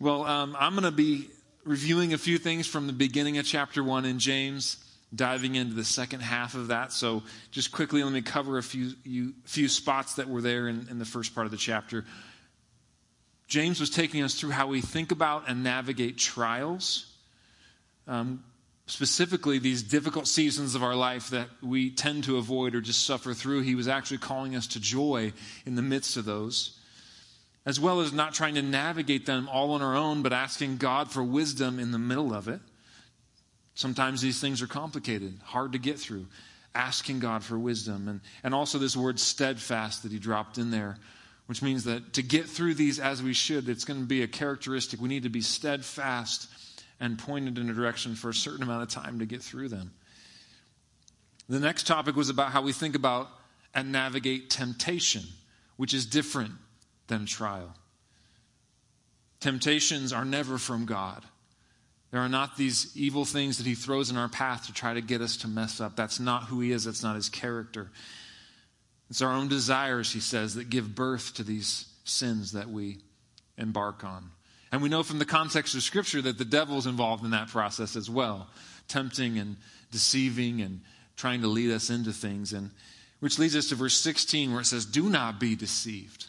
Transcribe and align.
Well, 0.00 0.22
um, 0.24 0.56
I'm 0.60 0.74
going 0.74 0.84
to 0.84 0.92
be 0.92 1.28
reviewing 1.64 2.14
a 2.14 2.18
few 2.18 2.38
things 2.38 2.68
from 2.68 2.86
the 2.86 2.92
beginning 2.92 3.38
of 3.38 3.44
chapter 3.44 3.82
1 3.82 4.04
in 4.04 4.20
James, 4.20 4.76
diving 5.12 5.56
into 5.56 5.74
the 5.74 5.84
second 5.84 6.20
half 6.20 6.54
of 6.54 6.68
that. 6.68 6.92
So, 6.92 7.24
just 7.50 7.72
quickly, 7.72 8.04
let 8.04 8.12
me 8.12 8.22
cover 8.22 8.58
a 8.58 8.62
few, 8.62 8.92
you, 9.02 9.34
few 9.44 9.66
spots 9.66 10.14
that 10.14 10.28
were 10.28 10.40
there 10.40 10.68
in, 10.68 10.86
in 10.88 11.00
the 11.00 11.04
first 11.04 11.34
part 11.34 11.46
of 11.46 11.50
the 11.50 11.56
chapter. 11.56 12.04
James 13.48 13.80
was 13.80 13.90
taking 13.90 14.22
us 14.22 14.38
through 14.38 14.50
how 14.50 14.68
we 14.68 14.80
think 14.80 15.10
about 15.10 15.48
and 15.48 15.64
navigate 15.64 16.16
trials, 16.16 17.12
um, 18.06 18.44
specifically 18.86 19.58
these 19.58 19.82
difficult 19.82 20.28
seasons 20.28 20.76
of 20.76 20.84
our 20.84 20.94
life 20.94 21.30
that 21.30 21.48
we 21.60 21.90
tend 21.90 22.22
to 22.22 22.36
avoid 22.36 22.76
or 22.76 22.80
just 22.80 23.04
suffer 23.04 23.34
through. 23.34 23.62
He 23.62 23.74
was 23.74 23.88
actually 23.88 24.18
calling 24.18 24.54
us 24.54 24.68
to 24.68 24.80
joy 24.80 25.32
in 25.66 25.74
the 25.74 25.82
midst 25.82 26.16
of 26.16 26.24
those 26.24 26.77
as 27.66 27.78
well 27.78 28.00
as 28.00 28.12
not 28.12 28.34
trying 28.34 28.54
to 28.54 28.62
navigate 28.62 29.26
them 29.26 29.48
all 29.48 29.72
on 29.72 29.82
our 29.82 29.94
own, 29.94 30.22
but 30.22 30.32
asking 30.32 30.78
God 30.78 31.10
for 31.10 31.22
wisdom 31.22 31.78
in 31.78 31.90
the 31.90 31.98
middle 31.98 32.32
of 32.32 32.48
it. 32.48 32.60
Sometimes 33.74 34.20
these 34.20 34.40
things 34.40 34.62
are 34.62 34.66
complicated, 34.66 35.38
hard 35.44 35.72
to 35.72 35.78
get 35.78 35.98
through. 35.98 36.26
Asking 36.74 37.18
God 37.18 37.42
for 37.42 37.58
wisdom. 37.58 38.08
And, 38.08 38.20
and 38.44 38.54
also 38.54 38.78
this 38.78 38.96
word 38.96 39.18
steadfast 39.18 40.02
that 40.02 40.12
he 40.12 40.18
dropped 40.18 40.58
in 40.58 40.70
there, 40.70 40.96
which 41.46 41.62
means 41.62 41.84
that 41.84 42.12
to 42.14 42.22
get 42.22 42.46
through 42.46 42.74
these 42.74 43.00
as 43.00 43.22
we 43.22 43.32
should, 43.32 43.68
it's 43.68 43.84
going 43.84 44.00
to 44.00 44.06
be 44.06 44.22
a 44.22 44.28
characteristic. 44.28 45.00
We 45.00 45.08
need 45.08 45.22
to 45.24 45.28
be 45.28 45.40
steadfast 45.40 46.48
and 47.00 47.18
pointed 47.18 47.58
in 47.58 47.70
a 47.70 47.72
direction 47.72 48.14
for 48.14 48.30
a 48.30 48.34
certain 48.34 48.62
amount 48.62 48.82
of 48.82 48.88
time 48.90 49.18
to 49.18 49.26
get 49.26 49.42
through 49.42 49.68
them. 49.68 49.92
The 51.48 51.60
next 51.60 51.86
topic 51.86 52.16
was 52.16 52.28
about 52.28 52.52
how 52.52 52.62
we 52.62 52.72
think 52.72 52.94
about 52.94 53.28
and 53.74 53.90
navigate 53.90 54.50
temptation, 54.50 55.22
which 55.76 55.94
is 55.94 56.04
different 56.04 56.52
than 57.08 57.26
trial. 57.26 57.74
Temptations 59.40 60.12
are 60.12 60.24
never 60.24 60.58
from 60.58 60.86
God. 60.86 61.24
There 62.10 62.20
are 62.20 62.28
not 62.28 62.56
these 62.56 62.96
evil 62.96 63.24
things 63.24 63.58
that 63.58 63.66
He 63.66 63.74
throws 63.74 64.10
in 64.10 64.16
our 64.16 64.28
path 64.28 64.66
to 64.66 64.72
try 64.72 64.94
to 64.94 65.00
get 65.00 65.20
us 65.20 65.36
to 65.38 65.48
mess 65.48 65.80
up. 65.80 65.96
That's 65.96 66.18
not 66.18 66.44
who 66.44 66.60
He 66.60 66.72
is, 66.72 66.84
that's 66.84 67.02
not 67.02 67.16
His 67.16 67.28
character. 67.28 67.90
It's 69.10 69.22
our 69.22 69.32
own 69.32 69.48
desires, 69.48 70.12
He 70.12 70.20
says, 70.20 70.54
that 70.54 70.70
give 70.70 70.94
birth 70.94 71.34
to 71.34 71.42
these 71.42 71.86
sins 72.04 72.52
that 72.52 72.70
we 72.70 72.98
embark 73.58 74.04
on. 74.04 74.30
And 74.72 74.82
we 74.82 74.88
know 74.88 75.02
from 75.02 75.18
the 75.18 75.24
context 75.24 75.74
of 75.74 75.82
Scripture 75.82 76.22
that 76.22 76.38
the 76.38 76.44
devil 76.44 76.78
is 76.78 76.86
involved 76.86 77.24
in 77.24 77.30
that 77.30 77.48
process 77.48 77.96
as 77.96 78.08
well, 78.08 78.48
tempting 78.86 79.38
and 79.38 79.56
deceiving 79.90 80.60
and 80.60 80.80
trying 81.16 81.40
to 81.42 81.48
lead 81.48 81.70
us 81.70 81.90
into 81.90 82.12
things. 82.12 82.52
And 82.52 82.70
which 83.20 83.38
leads 83.38 83.56
us 83.56 83.68
to 83.68 83.74
verse 83.74 83.96
16 83.96 84.52
where 84.52 84.60
it 84.60 84.66
says, 84.66 84.84
Do 84.84 85.08
not 85.08 85.40
be 85.40 85.56
deceived. 85.56 86.26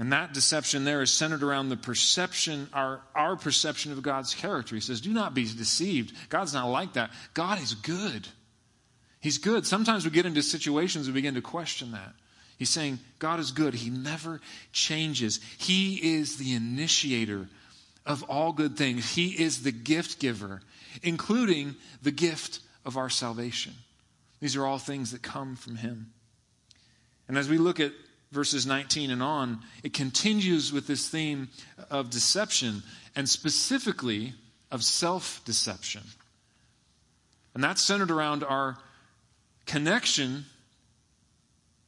And 0.00 0.14
that 0.14 0.32
deception 0.32 0.84
there 0.84 1.02
is 1.02 1.12
centered 1.12 1.42
around 1.42 1.68
the 1.68 1.76
perception, 1.76 2.70
our, 2.72 3.02
our 3.14 3.36
perception 3.36 3.92
of 3.92 4.00
God's 4.00 4.34
character. 4.34 4.74
He 4.74 4.80
says, 4.80 5.02
Do 5.02 5.12
not 5.12 5.34
be 5.34 5.42
deceived. 5.44 6.14
God's 6.30 6.54
not 6.54 6.68
like 6.68 6.94
that. 6.94 7.10
God 7.34 7.60
is 7.60 7.74
good. 7.74 8.26
He's 9.20 9.36
good. 9.36 9.66
Sometimes 9.66 10.06
we 10.06 10.10
get 10.10 10.24
into 10.24 10.42
situations 10.42 11.06
and 11.06 11.14
begin 11.14 11.34
to 11.34 11.42
question 11.42 11.92
that. 11.92 12.14
He's 12.56 12.70
saying, 12.70 12.98
God 13.18 13.40
is 13.40 13.50
good. 13.50 13.74
He 13.74 13.90
never 13.90 14.40
changes. 14.72 15.38
He 15.58 16.16
is 16.16 16.38
the 16.38 16.54
initiator 16.54 17.48
of 18.06 18.22
all 18.22 18.52
good 18.52 18.78
things. 18.78 19.10
He 19.10 19.28
is 19.28 19.62
the 19.62 19.72
gift 19.72 20.18
giver, 20.18 20.62
including 21.02 21.76
the 22.00 22.10
gift 22.10 22.60
of 22.86 22.96
our 22.96 23.10
salvation. 23.10 23.74
These 24.40 24.56
are 24.56 24.64
all 24.64 24.78
things 24.78 25.10
that 25.10 25.20
come 25.20 25.56
from 25.56 25.76
Him. 25.76 26.14
And 27.28 27.36
as 27.36 27.50
we 27.50 27.58
look 27.58 27.80
at 27.80 27.92
verses 28.32 28.66
19 28.66 29.10
and 29.10 29.22
on, 29.22 29.60
it 29.82 29.92
continues 29.92 30.72
with 30.72 30.86
this 30.86 31.08
theme 31.08 31.48
of 31.90 32.10
deception 32.10 32.82
and 33.16 33.28
specifically 33.28 34.34
of 34.70 34.84
self 34.84 35.42
deception. 35.44 36.02
And 37.54 37.64
that's 37.64 37.82
centered 37.82 38.10
around 38.10 38.44
our 38.44 38.78
connection 39.66 40.44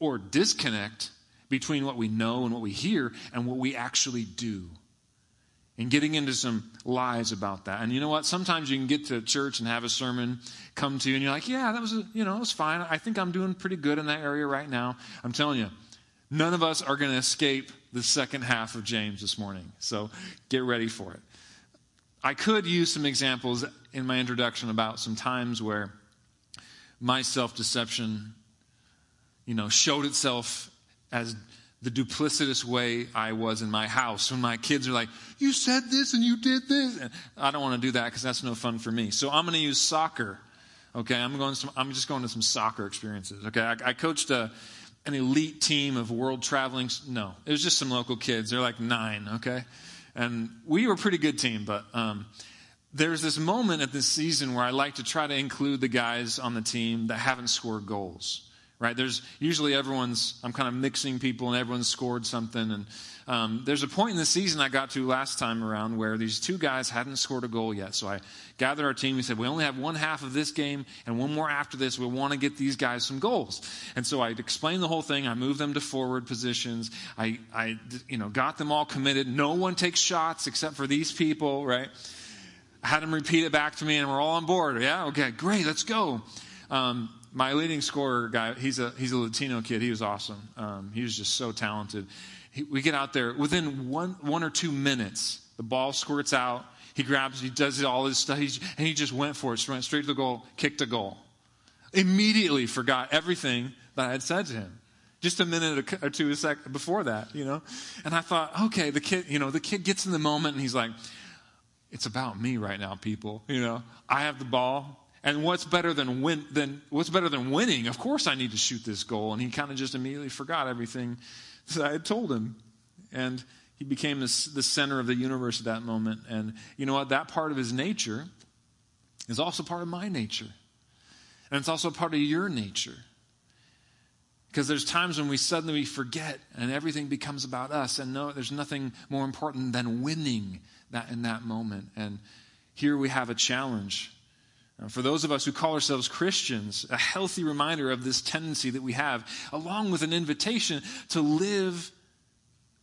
or 0.00 0.18
disconnect 0.18 1.10
between 1.48 1.84
what 1.84 1.96
we 1.96 2.08
know 2.08 2.44
and 2.44 2.52
what 2.52 2.62
we 2.62 2.72
hear 2.72 3.12
and 3.32 3.46
what 3.46 3.58
we 3.58 3.76
actually 3.76 4.24
do. 4.24 4.68
And 5.78 5.90
getting 5.90 6.14
into 6.14 6.34
some 6.34 6.70
lies 6.84 7.32
about 7.32 7.64
that. 7.64 7.82
And 7.82 7.92
you 7.92 8.00
know 8.00 8.08
what? 8.08 8.26
Sometimes 8.26 8.70
you 8.70 8.76
can 8.76 8.86
get 8.86 9.06
to 9.06 9.22
church 9.22 9.58
and 9.58 9.68
have 9.68 9.84
a 9.84 9.88
sermon 9.88 10.40
come 10.74 10.98
to 10.98 11.08
you, 11.08 11.16
and 11.16 11.22
you're 11.22 11.32
like, 11.32 11.48
yeah, 11.48 11.72
that 11.72 11.80
was, 11.80 11.92
you 12.12 12.24
know, 12.24 12.36
it 12.36 12.40
was 12.40 12.52
fine. 12.52 12.82
I 12.88 12.98
think 12.98 13.18
I'm 13.18 13.32
doing 13.32 13.54
pretty 13.54 13.76
good 13.76 13.98
in 13.98 14.06
that 14.06 14.20
area 14.20 14.46
right 14.46 14.68
now. 14.68 14.96
I'm 15.24 15.32
telling 15.32 15.58
you, 15.58 15.68
None 16.32 16.54
of 16.54 16.62
us 16.62 16.80
are 16.80 16.96
going 16.96 17.10
to 17.10 17.18
escape 17.18 17.70
the 17.92 18.02
second 18.02 18.40
half 18.40 18.74
of 18.74 18.84
James 18.84 19.20
this 19.20 19.38
morning. 19.38 19.70
So 19.80 20.08
get 20.48 20.62
ready 20.62 20.88
for 20.88 21.12
it. 21.12 21.20
I 22.24 22.32
could 22.32 22.66
use 22.66 22.90
some 22.90 23.04
examples 23.04 23.66
in 23.92 24.06
my 24.06 24.18
introduction 24.18 24.70
about 24.70 24.98
some 24.98 25.14
times 25.14 25.60
where 25.60 25.92
my 27.00 27.20
self 27.20 27.54
deception, 27.54 28.32
you 29.44 29.52
know, 29.52 29.68
showed 29.68 30.06
itself 30.06 30.70
as 31.12 31.36
the 31.82 31.90
duplicitous 31.90 32.64
way 32.64 33.08
I 33.14 33.32
was 33.32 33.60
in 33.60 33.70
my 33.70 33.86
house 33.86 34.30
when 34.30 34.40
my 34.40 34.56
kids 34.56 34.88
are 34.88 34.92
like, 34.92 35.10
You 35.38 35.52
said 35.52 35.82
this 35.90 36.14
and 36.14 36.24
you 36.24 36.38
did 36.38 36.66
this. 36.66 36.98
And 36.98 37.10
I 37.36 37.50
don't 37.50 37.60
want 37.60 37.78
to 37.78 37.86
do 37.86 37.92
that 37.92 38.06
because 38.06 38.22
that's 38.22 38.42
no 38.42 38.54
fun 38.54 38.78
for 38.78 38.90
me. 38.90 39.10
So 39.10 39.30
I'm 39.30 39.44
going 39.44 39.52
to 39.52 39.60
use 39.60 39.78
soccer. 39.78 40.38
Okay, 40.94 41.16
I'm 41.16 41.36
going. 41.36 41.54
To, 41.56 41.68
I'm 41.76 41.92
just 41.92 42.08
going 42.08 42.22
to 42.22 42.28
some 42.28 42.42
soccer 42.42 42.86
experiences. 42.86 43.44
Okay, 43.46 43.60
I, 43.60 43.76
I 43.84 43.92
coached 43.92 44.30
a 44.30 44.50
an 45.06 45.14
elite 45.14 45.60
team 45.60 45.96
of 45.96 46.10
world 46.10 46.42
traveling. 46.42 46.90
No, 47.08 47.34
it 47.44 47.50
was 47.50 47.62
just 47.62 47.78
some 47.78 47.90
local 47.90 48.16
kids. 48.16 48.50
They're 48.50 48.60
like 48.60 48.80
nine, 48.80 49.28
okay? 49.36 49.64
And 50.14 50.50
we 50.66 50.86
were 50.86 50.94
a 50.94 50.96
pretty 50.96 51.18
good 51.18 51.38
team, 51.38 51.64
but 51.64 51.84
um, 51.94 52.26
there's 52.92 53.22
this 53.22 53.38
moment 53.38 53.82
at 53.82 53.92
this 53.92 54.06
season 54.06 54.54
where 54.54 54.64
I 54.64 54.70
like 54.70 54.96
to 54.96 55.02
try 55.02 55.26
to 55.26 55.34
include 55.34 55.80
the 55.80 55.88
guys 55.88 56.38
on 56.38 56.54
the 56.54 56.62
team 56.62 57.08
that 57.08 57.16
haven't 57.16 57.48
scored 57.48 57.86
goals 57.86 58.48
right? 58.82 58.96
There's 58.96 59.22
usually 59.38 59.74
everyone's, 59.74 60.40
I'm 60.42 60.52
kind 60.52 60.66
of 60.66 60.74
mixing 60.74 61.20
people 61.20 61.46
and 61.52 61.56
everyone's 61.56 61.86
scored 61.86 62.26
something. 62.26 62.72
And 62.72 62.86
um, 63.28 63.62
there's 63.64 63.84
a 63.84 63.88
point 63.88 64.10
in 64.10 64.16
the 64.16 64.26
season 64.26 64.60
I 64.60 64.68
got 64.68 64.90
to 64.90 65.06
last 65.06 65.38
time 65.38 65.62
around 65.62 65.96
where 65.96 66.18
these 66.18 66.40
two 66.40 66.58
guys 66.58 66.90
hadn't 66.90 67.16
scored 67.16 67.44
a 67.44 67.48
goal 67.48 67.72
yet. 67.72 67.94
So 67.94 68.08
I 68.08 68.18
gathered 68.58 68.84
our 68.84 68.92
team. 68.92 69.14
We 69.14 69.22
said, 69.22 69.38
we 69.38 69.46
only 69.46 69.62
have 69.64 69.78
one 69.78 69.94
half 69.94 70.24
of 70.24 70.32
this 70.32 70.50
game 70.50 70.84
and 71.06 71.16
one 71.16 71.32
more 71.32 71.48
after 71.48 71.76
this. 71.76 71.96
We 71.96 72.06
want 72.06 72.32
to 72.32 72.38
get 72.40 72.56
these 72.56 72.74
guys 72.74 73.04
some 73.04 73.20
goals. 73.20 73.62
And 73.94 74.04
so 74.04 74.20
I 74.20 74.30
explained 74.30 74.82
the 74.82 74.88
whole 74.88 75.00
thing. 75.00 75.28
I 75.28 75.34
moved 75.34 75.60
them 75.60 75.74
to 75.74 75.80
forward 75.80 76.26
positions. 76.26 76.90
I, 77.16 77.38
I 77.54 77.78
you 78.08 78.18
know, 78.18 78.30
got 78.30 78.58
them 78.58 78.72
all 78.72 78.84
committed. 78.84 79.28
No 79.28 79.54
one 79.54 79.76
takes 79.76 80.00
shots 80.00 80.48
except 80.48 80.74
for 80.74 80.88
these 80.88 81.12
people, 81.12 81.64
right? 81.64 81.88
I 82.82 82.88
had 82.88 83.04
them 83.04 83.14
repeat 83.14 83.44
it 83.44 83.52
back 83.52 83.76
to 83.76 83.84
me 83.84 83.98
and 83.98 84.08
we're 84.08 84.20
all 84.20 84.34
on 84.34 84.46
board. 84.46 84.82
Yeah, 84.82 85.06
okay, 85.06 85.30
great, 85.30 85.66
let's 85.66 85.84
go. 85.84 86.22
Um, 86.68 87.10
my 87.32 87.52
leading 87.52 87.80
scorer 87.80 88.28
guy, 88.28 88.54
he's 88.54 88.78
a, 88.78 88.90
he's 88.98 89.12
a 89.12 89.16
Latino 89.16 89.62
kid. 89.62 89.82
He 89.82 89.90
was 89.90 90.02
awesome. 90.02 90.48
Um, 90.56 90.90
he 90.94 91.02
was 91.02 91.16
just 91.16 91.34
so 91.34 91.52
talented. 91.52 92.06
He, 92.50 92.62
we 92.62 92.82
get 92.82 92.94
out 92.94 93.12
there 93.12 93.32
within 93.32 93.88
one, 93.88 94.16
one 94.20 94.42
or 94.42 94.50
two 94.50 94.70
minutes, 94.70 95.40
the 95.56 95.62
ball 95.62 95.92
squirts 95.92 96.32
out. 96.32 96.64
He 96.94 97.02
grabs, 97.02 97.40
he 97.40 97.48
does 97.48 97.82
all 97.82 98.04
his 98.04 98.18
stuff, 98.18 98.38
He's, 98.38 98.60
and 98.76 98.86
he 98.86 98.92
just 98.92 99.12
went 99.12 99.34
for 99.34 99.54
it, 99.54 99.68
went 99.68 99.82
straight 99.82 100.02
to 100.02 100.06
the 100.06 100.14
goal, 100.14 100.44
kicked 100.56 100.82
a 100.82 100.86
goal. 100.86 101.16
Immediately 101.94 102.66
forgot 102.66 103.08
everything 103.12 103.72
that 103.96 104.08
I 104.08 104.12
had 104.12 104.22
said 104.22 104.46
to 104.46 104.54
him. 104.54 104.78
Just 105.20 105.40
a 105.40 105.46
minute 105.46 105.94
or 106.02 106.10
two 106.10 106.30
a 106.30 106.36
sec 106.36 106.58
before 106.70 107.04
that, 107.04 107.34
you 107.34 107.44
know. 107.44 107.62
And 108.04 108.12
I 108.12 108.20
thought, 108.20 108.60
okay, 108.62 108.90
the 108.90 109.00
kid, 109.00 109.26
you 109.28 109.38
know, 109.38 109.50
the 109.50 109.60
kid 109.60 109.84
gets 109.84 110.04
in 110.04 110.10
the 110.10 110.18
moment 110.18 110.54
and 110.54 110.60
he's 110.60 110.74
like, 110.74 110.90
"It's 111.92 112.06
about 112.06 112.40
me 112.40 112.56
right 112.56 112.80
now, 112.80 112.96
people." 112.96 113.44
You 113.46 113.60
know, 113.60 113.84
I 114.08 114.22
have 114.22 114.40
the 114.40 114.44
ball. 114.44 115.01
And 115.24 115.44
what's 115.44 115.64
better 115.64 115.94
than 115.94 116.20
win, 116.20 116.44
than 116.50 116.82
what's 116.90 117.10
better 117.10 117.28
than 117.28 117.50
winning? 117.50 117.86
Of 117.86 117.98
course, 117.98 118.26
I 118.26 118.34
need 118.34 118.50
to 118.50 118.56
shoot 118.56 118.84
this 118.84 119.04
goal. 119.04 119.32
And 119.32 119.40
he 119.40 119.50
kind 119.50 119.70
of 119.70 119.76
just 119.76 119.94
immediately 119.94 120.28
forgot 120.28 120.66
everything 120.66 121.16
that 121.74 121.84
I 121.84 121.92
had 121.92 122.04
told 122.04 122.32
him, 122.32 122.56
and 123.12 123.42
he 123.76 123.84
became 123.84 124.20
the, 124.20 124.50
the 124.54 124.62
center 124.62 124.98
of 124.98 125.06
the 125.06 125.14
universe 125.14 125.60
at 125.60 125.66
that 125.66 125.82
moment. 125.82 126.20
And 126.28 126.54
you 126.76 126.86
know 126.86 126.94
what? 126.94 127.10
That 127.10 127.28
part 127.28 127.52
of 127.52 127.56
his 127.56 127.72
nature 127.72 128.26
is 129.28 129.38
also 129.38 129.62
part 129.62 129.82
of 129.82 129.88
my 129.88 130.08
nature, 130.08 130.48
and 131.50 131.58
it's 131.58 131.68
also 131.68 131.90
part 131.90 132.14
of 132.14 132.20
your 132.20 132.48
nature. 132.48 132.96
Because 134.48 134.68
there's 134.68 134.84
times 134.84 135.18
when 135.18 135.28
we 135.28 135.38
suddenly 135.38 135.84
forget 135.86 136.38
and 136.58 136.70
everything 136.70 137.06
becomes 137.06 137.44
about 137.44 137.70
us, 137.70 137.98
and 137.98 138.12
no, 138.12 138.32
there's 138.32 138.52
nothing 138.52 138.92
more 139.08 139.24
important 139.24 139.72
than 139.72 140.02
winning 140.02 140.60
that 140.90 141.10
in 141.10 141.22
that 141.22 141.42
moment. 141.42 141.86
And 141.96 142.18
here 142.74 142.98
we 142.98 143.08
have 143.08 143.30
a 143.30 143.34
challenge 143.34 144.12
for 144.88 145.02
those 145.02 145.24
of 145.24 145.32
us 145.32 145.44
who 145.44 145.52
call 145.52 145.74
ourselves 145.74 146.08
Christians, 146.08 146.86
a 146.90 146.96
healthy 146.96 147.44
reminder 147.44 147.90
of 147.90 148.04
this 148.04 148.20
tendency 148.20 148.70
that 148.70 148.82
we 148.82 148.92
have, 148.94 149.26
along 149.52 149.90
with 149.90 150.02
an 150.02 150.12
invitation 150.12 150.82
to 151.10 151.20
live 151.20 151.90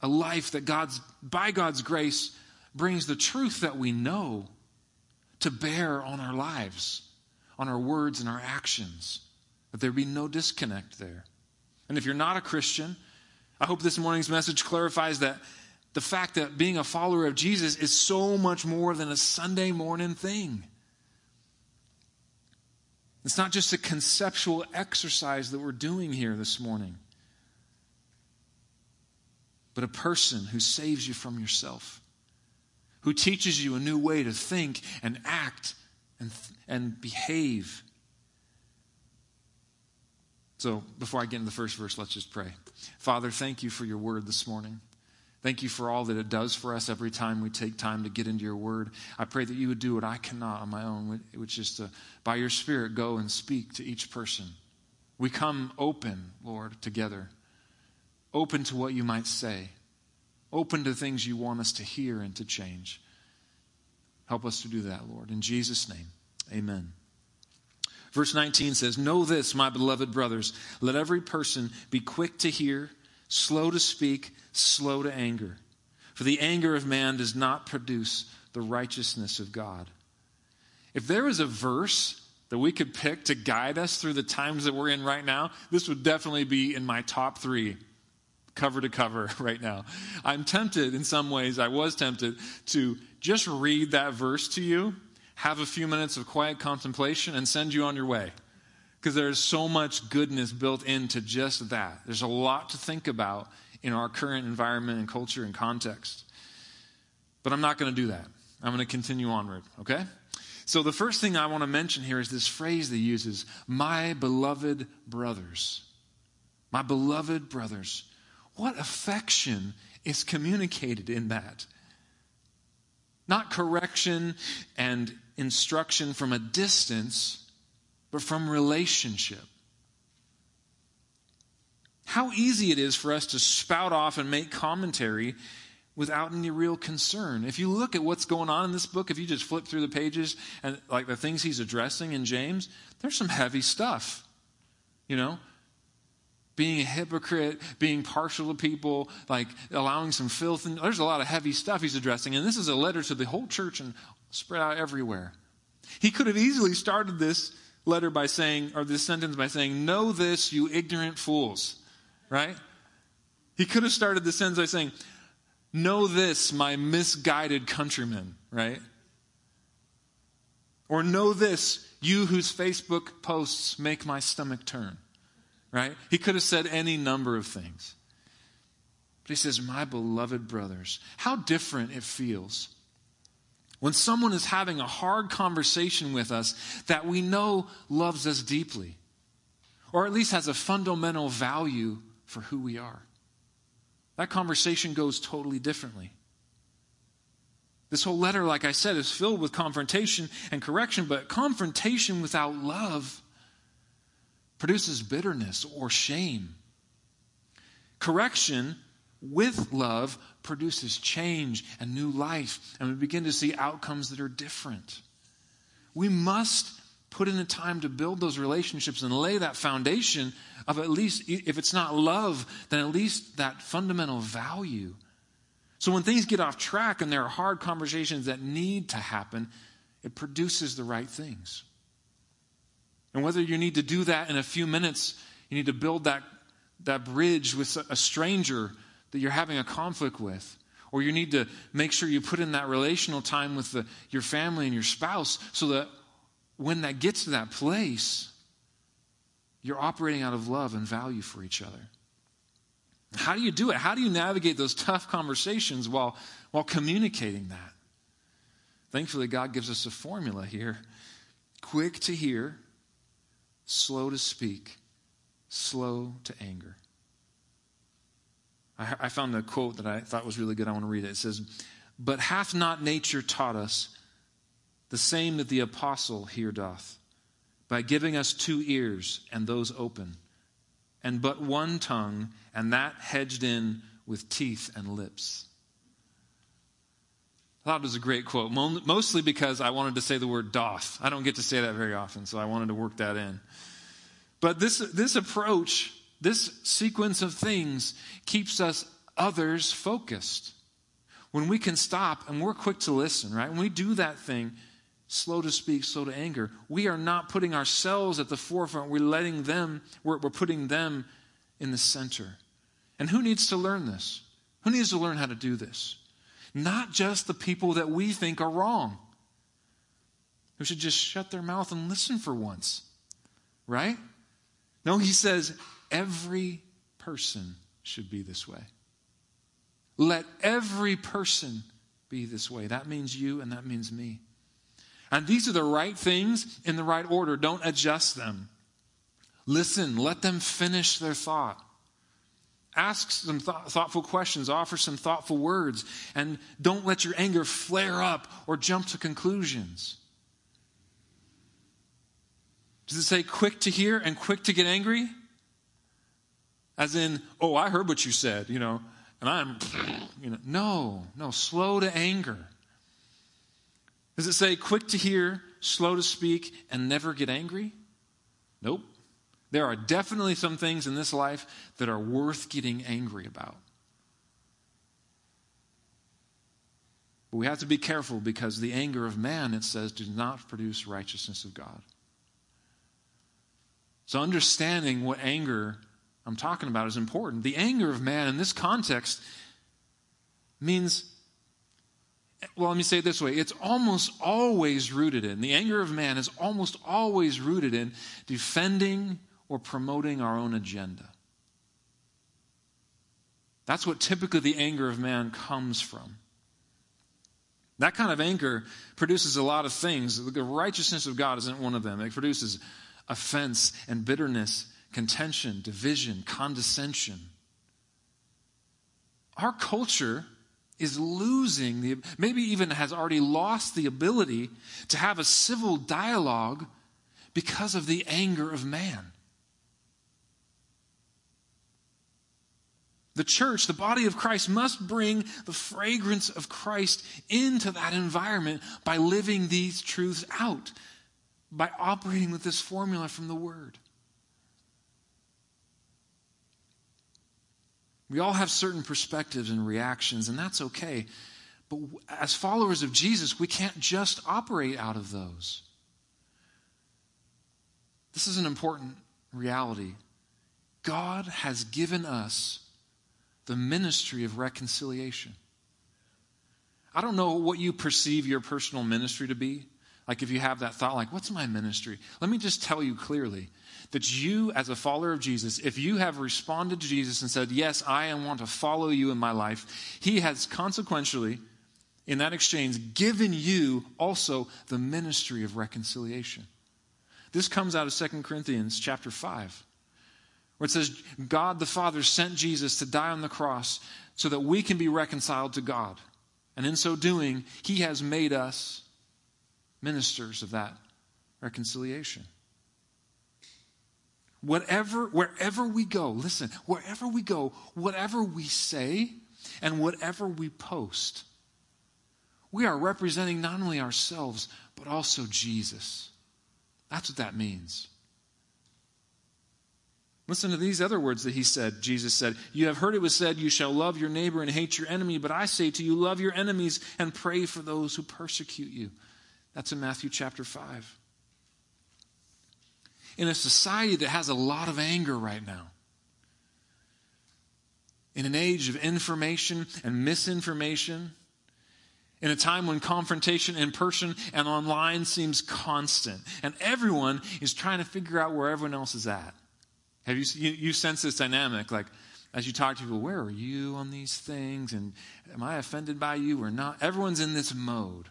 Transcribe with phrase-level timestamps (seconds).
[0.02, 2.36] a life that God's, by God's grace,
[2.76, 4.46] brings the truth that we know
[5.40, 7.02] to bear on our lives,
[7.58, 9.22] on our words and our actions,
[9.72, 11.26] that there be no disconnect there.
[11.88, 12.96] And if you're not a Christian,
[13.60, 15.38] I hope this morning's message clarifies that
[15.94, 19.72] the fact that being a follower of Jesus is so much more than a Sunday
[19.72, 20.64] morning thing.
[23.30, 26.96] It's not just a conceptual exercise that we're doing here this morning,
[29.76, 32.02] but a person who saves you from yourself,
[33.02, 35.76] who teaches you a new way to think and act
[36.20, 36.32] and,
[36.68, 37.84] and behave.
[40.58, 42.52] So, before I get into the first verse, let's just pray.
[42.98, 44.80] Father, thank you for your word this morning.
[45.42, 48.10] Thank you for all that it does for us every time we take time to
[48.10, 48.90] get into your word.
[49.18, 51.90] I pray that you would do what I cannot on my own, which is to,
[52.26, 54.46] by your Spirit, go and speak to each person.
[55.18, 57.30] We come open, Lord, together,
[58.34, 59.70] open to what you might say,
[60.52, 63.02] open to things you want us to hear and to change.
[64.26, 65.32] Help us to do that, Lord.
[65.32, 66.08] In Jesus' name,
[66.52, 66.92] amen.
[68.12, 72.90] Verse 19 says, Know this, my beloved brothers, let every person be quick to hear,
[73.28, 75.58] slow to speak, slow to anger.
[76.14, 79.90] For the anger of man does not produce the righteousness of God.
[80.94, 84.66] If there was a verse that we could pick to guide us through the times
[84.66, 87.78] that we're in right now, this would definitely be in my top three,
[88.56, 89.86] cover to cover, right now.
[90.26, 92.36] I'm tempted, in some ways, I was tempted
[92.68, 94.96] to just read that verse to you,
[95.36, 98.32] have a few minutes of quiet contemplation, and send you on your way.
[99.00, 102.02] Because there's so much goodness built into just that.
[102.06, 103.48] There's a lot to think about
[103.82, 106.24] in our current environment and culture and context.
[107.44, 108.26] But I'm not going to do that.
[108.62, 110.04] I'm going to continue onward, okay?
[110.66, 114.14] So the first thing I want to mention here is this phrase that uses, my
[114.14, 115.82] beloved brothers.
[116.72, 118.04] My beloved brothers.
[118.56, 119.74] What affection
[120.04, 121.66] is communicated in that?
[123.28, 124.36] Not correction
[124.78, 127.46] and instruction from a distance,
[128.12, 129.40] but from relationship
[132.10, 135.36] how easy it is for us to spout off and make commentary
[135.96, 137.46] without any real concern.
[137.46, 139.82] If you look at what's going on in this book, if you just flip through
[139.82, 142.68] the pages and like the things he's addressing in James,
[143.02, 144.24] there's some heavy stuff.
[145.08, 145.38] You know,
[146.56, 150.66] being a hypocrite, being partial to people, like allowing some filth.
[150.66, 152.36] And there's a lot of heavy stuff he's addressing.
[152.36, 153.94] And this is a letter to the whole church and
[154.32, 155.32] spread out everywhere.
[156.00, 160.12] He could have easily started this letter by saying, or this sentence by saying, Know
[160.12, 161.79] this, you ignorant fools
[162.30, 162.56] right?
[163.58, 164.92] He could have started the sentence by saying,
[165.72, 168.80] Know this, my misguided countrymen, right?
[170.88, 174.98] Or know this, you whose Facebook posts make my stomach turn,
[175.72, 175.94] right?
[176.10, 177.96] He could have said any number of things.
[179.24, 182.70] But he says, My beloved brothers, how different it feels
[183.80, 186.54] when someone is having a hard conversation with us
[186.88, 188.96] that we know loves us deeply,
[189.94, 192.00] or at least has a fundamental value
[192.30, 193.02] for who we are.
[194.16, 196.12] That conversation goes totally differently.
[197.90, 202.56] This whole letter, like I said, is filled with confrontation and correction, but confrontation without
[202.56, 203.20] love
[204.60, 206.54] produces bitterness or shame.
[207.98, 208.76] Correction
[209.24, 214.30] with love produces change and new life, and we begin to see outcomes that are
[214.30, 215.02] different.
[215.96, 216.79] We must
[217.10, 220.34] put in the time to build those relationships and lay that foundation
[220.68, 224.94] of at least, if it's not love, then at least that fundamental value.
[225.80, 229.48] So when things get off track and there are hard conversations that need to happen,
[230.04, 231.64] it produces the right things.
[233.14, 235.16] And whether you need to do that in a few minutes,
[235.50, 236.22] you need to build that,
[236.84, 238.72] that bridge with a stranger
[239.12, 240.58] that you're having a conflict with,
[240.92, 244.22] or you need to make sure you put in that relational time with the, your
[244.22, 245.88] family and your spouse so that
[246.60, 248.34] when that gets to that place,
[249.62, 251.80] you're operating out of love and value for each other.
[253.16, 253.78] How do you do it?
[253.78, 256.18] How do you navigate those tough conversations while,
[256.52, 257.72] while communicating that?
[258.92, 260.80] Thankfully, God gives us a formula here
[261.62, 262.58] quick to hear,
[263.66, 264.76] slow to speak,
[265.48, 266.76] slow to anger.
[268.78, 270.68] I, I found a quote that I thought was really good.
[270.68, 271.12] I want to read it.
[271.12, 271.42] It says,
[271.98, 273.96] But hath not nature taught us
[274.90, 276.98] the same that the apostle here doth,
[277.68, 280.18] by giving us two ears, and those open,
[281.04, 285.46] and but one tongue, and that hedged in with teeth and lips.
[287.64, 290.52] I thought it was a great quote, mostly because I wanted to say the word
[290.52, 290.98] doth.
[291.02, 293.40] I don't get to say that very often, so I wanted to work that in.
[294.42, 297.94] But this, this approach, this sequence of things,
[298.26, 298.86] keeps us
[299.18, 300.54] others focused.
[301.32, 303.50] When we can stop and we're quick to listen, right?
[303.50, 304.54] When we do that thing,
[305.10, 306.52] slow to speak, slow to anger.
[306.70, 308.92] We are not putting ourselves at the forefront.
[308.92, 311.06] We're letting them, we're, we're putting them
[311.60, 312.36] in the center.
[313.00, 314.22] And who needs to learn this?
[314.62, 315.98] Who needs to learn how to do this?
[316.54, 319.00] Not just the people that we think are wrong,
[320.60, 322.84] who should just shut their mouth and listen for once,
[323.66, 323.98] right?
[324.86, 325.58] No, he says
[325.90, 326.62] every
[327.00, 328.62] person should be this way.
[329.98, 331.64] Let every person
[332.10, 332.68] be this way.
[332.68, 334.20] That means you and that means me.
[335.12, 337.36] And these are the right things in the right order.
[337.36, 338.50] Don't adjust them.
[339.46, 341.60] Listen, let them finish their thought.
[342.76, 348.02] Ask some th- thoughtful questions, offer some thoughtful words, and don't let your anger flare
[348.02, 349.98] up or jump to conclusions.
[352.88, 355.08] Does it say quick to hear and quick to get angry?
[356.78, 358.82] As in, oh, I heard what you said, you know,
[359.20, 359.58] and I'm,
[360.22, 362.38] you know, no, no, slow to anger.
[364.20, 367.72] Does it say quick to hear, slow to speak, and never get angry?
[368.62, 368.82] Nope.
[369.52, 371.46] There are definitely some things in this life
[371.78, 373.56] that are worth getting angry about.
[377.32, 380.50] But we have to be careful because the anger of man, it says, does not
[380.50, 381.82] produce righteousness of God.
[384.06, 385.78] So, understanding what anger
[386.26, 387.44] I'm talking about is important.
[387.44, 389.22] The anger of man in this context
[390.60, 391.10] means,
[392.60, 395.92] well, let me say it this way it's almost always rooted in, the anger of
[395.92, 397.94] man is almost always rooted in
[398.28, 401.10] defending or promoting our own agenda.
[403.66, 406.18] That's what typically the anger of man comes from.
[407.78, 408.66] That kind of anger
[408.98, 410.32] produces a lot of things.
[410.32, 412.02] The righteousness of God isn't one of them.
[412.02, 412.60] It produces
[413.08, 417.20] offense and bitterness, contention, division, condescension.
[419.38, 420.26] Our culture
[420.80, 424.50] is losing the, maybe even has already lost the ability
[424.88, 426.66] to have a civil dialogue
[427.34, 429.12] because of the anger of man.
[433.16, 438.62] The church, the body of Christ, must bring the fragrance of Christ into that environment
[438.86, 440.72] by living these truths out,
[441.52, 443.78] by operating with this formula from the Word.
[448.10, 451.06] We all have certain perspectives and reactions, and that's okay.
[451.70, 455.62] But as followers of Jesus, we can't just operate out of those.
[458.14, 458.96] This is an important
[459.32, 459.94] reality.
[460.82, 462.60] God has given us
[463.46, 465.36] the ministry of reconciliation.
[466.94, 469.68] I don't know what you perceive your personal ministry to be.
[470.08, 472.00] Like if you have that thought, like, what's my ministry?
[472.20, 473.50] Let me just tell you clearly
[473.92, 477.52] that you, as a follower of Jesus, if you have responded to Jesus and said,
[477.52, 481.40] Yes, I want to follow you in my life, he has consequentially,
[482.06, 486.46] in that exchange, given you also the ministry of reconciliation.
[487.32, 489.64] This comes out of 2 Corinthians chapter 5
[490.60, 493.80] where it says, God the Father sent Jesus to die on the cross
[494.16, 495.98] so that we can be reconciled to God.
[496.58, 498.82] And in so doing, He has made us
[499.82, 500.74] ministers of that
[501.40, 502.24] reconciliation.
[504.42, 509.12] Whatever, wherever we go, listen, wherever we go, whatever we say,
[509.62, 511.24] and whatever we post,
[512.52, 516.10] we are representing not only ourselves, but also Jesus.
[516.90, 517.88] That's what that means.
[520.28, 521.82] Listen to these other words that he said.
[521.82, 524.78] Jesus said, You have heard it was said, You shall love your neighbor and hate
[524.78, 525.18] your enemy.
[525.18, 528.92] But I say to you, love your enemies and pray for those who persecute you.
[529.56, 530.99] That's in Matthew chapter 5.
[533.20, 535.72] In a society that has a lot of anger right now,
[538.16, 541.12] in an age of information and misinformation,
[542.22, 547.80] in a time when confrontation in person and online seems constant, and everyone is trying
[547.80, 549.34] to figure out where everyone else is at.
[550.04, 551.74] Have you, you, you sense this dynamic?
[551.74, 551.88] Like,
[552.34, 554.72] as you talk to people, where are you on these things?
[554.72, 554.94] And
[555.34, 556.82] am I offended by you or not?
[556.82, 558.08] Everyone's in this mode.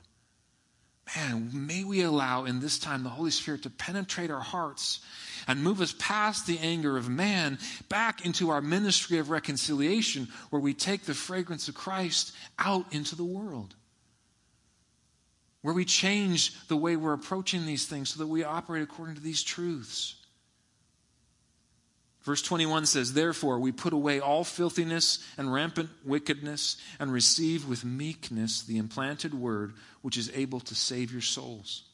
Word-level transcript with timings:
Man, 1.17 1.51
may 1.53 1.85
we 1.85 2.03
allow 2.03 2.45
in 2.45 2.61
this 2.61 2.79
time 2.79 3.03
the 3.03 3.09
Holy 3.09 3.31
Spirit 3.31 3.63
to 3.63 3.71
penetrate 3.71 4.31
our 4.31 4.41
hearts 4.41 5.01
and 5.47 5.63
move 5.63 5.81
us 5.81 5.95
past 5.99 6.47
the 6.47 6.59
anger 6.59 6.97
of 6.97 7.09
man 7.09 7.59
back 7.89 8.27
into 8.27 8.51
our 8.51 8.61
ministry 8.61 9.19
of 9.19 9.31
reconciliation 9.31 10.29
where 10.51 10.61
we 10.61 10.75
take 10.75 11.05
the 11.05 11.15
fragrance 11.15 11.69
of 11.69 11.75
Christ 11.75 12.35
out 12.59 12.93
into 12.93 13.17
the 13.17 13.25
world. 13.25 13.75
Where 15.63 15.75
we 15.75 15.85
change 15.85 16.69
the 16.69 16.77
way 16.77 16.97
we're 16.97 17.15
approaching 17.15 17.65
these 17.65 17.87
things 17.87 18.11
so 18.11 18.19
that 18.19 18.29
we 18.29 18.45
operate 18.45 18.83
according 18.83 19.15
to 19.15 19.23
these 19.23 19.43
truths. 19.43 20.17
Verse 22.23 22.43
21 22.43 22.87
says, 22.87 23.13
Therefore, 23.13 23.59
we 23.59 23.73
put 23.73 23.93
away 23.93 24.21
all 24.21 24.45
filthiness 24.45 25.25
and 25.37 25.53
rampant 25.53 25.89
wickedness 26.05 26.77
and 26.99 27.13
receive 27.13 27.69
with 27.69 27.85
meekness 27.85 28.63
the 28.63 28.79
implanted 28.79 29.35
word 29.35 29.75
which 30.03 30.17
is 30.17 30.31
able 30.35 30.61
to 30.61 30.75
save 30.75 31.13
your 31.13 31.23
souls. 31.23 31.85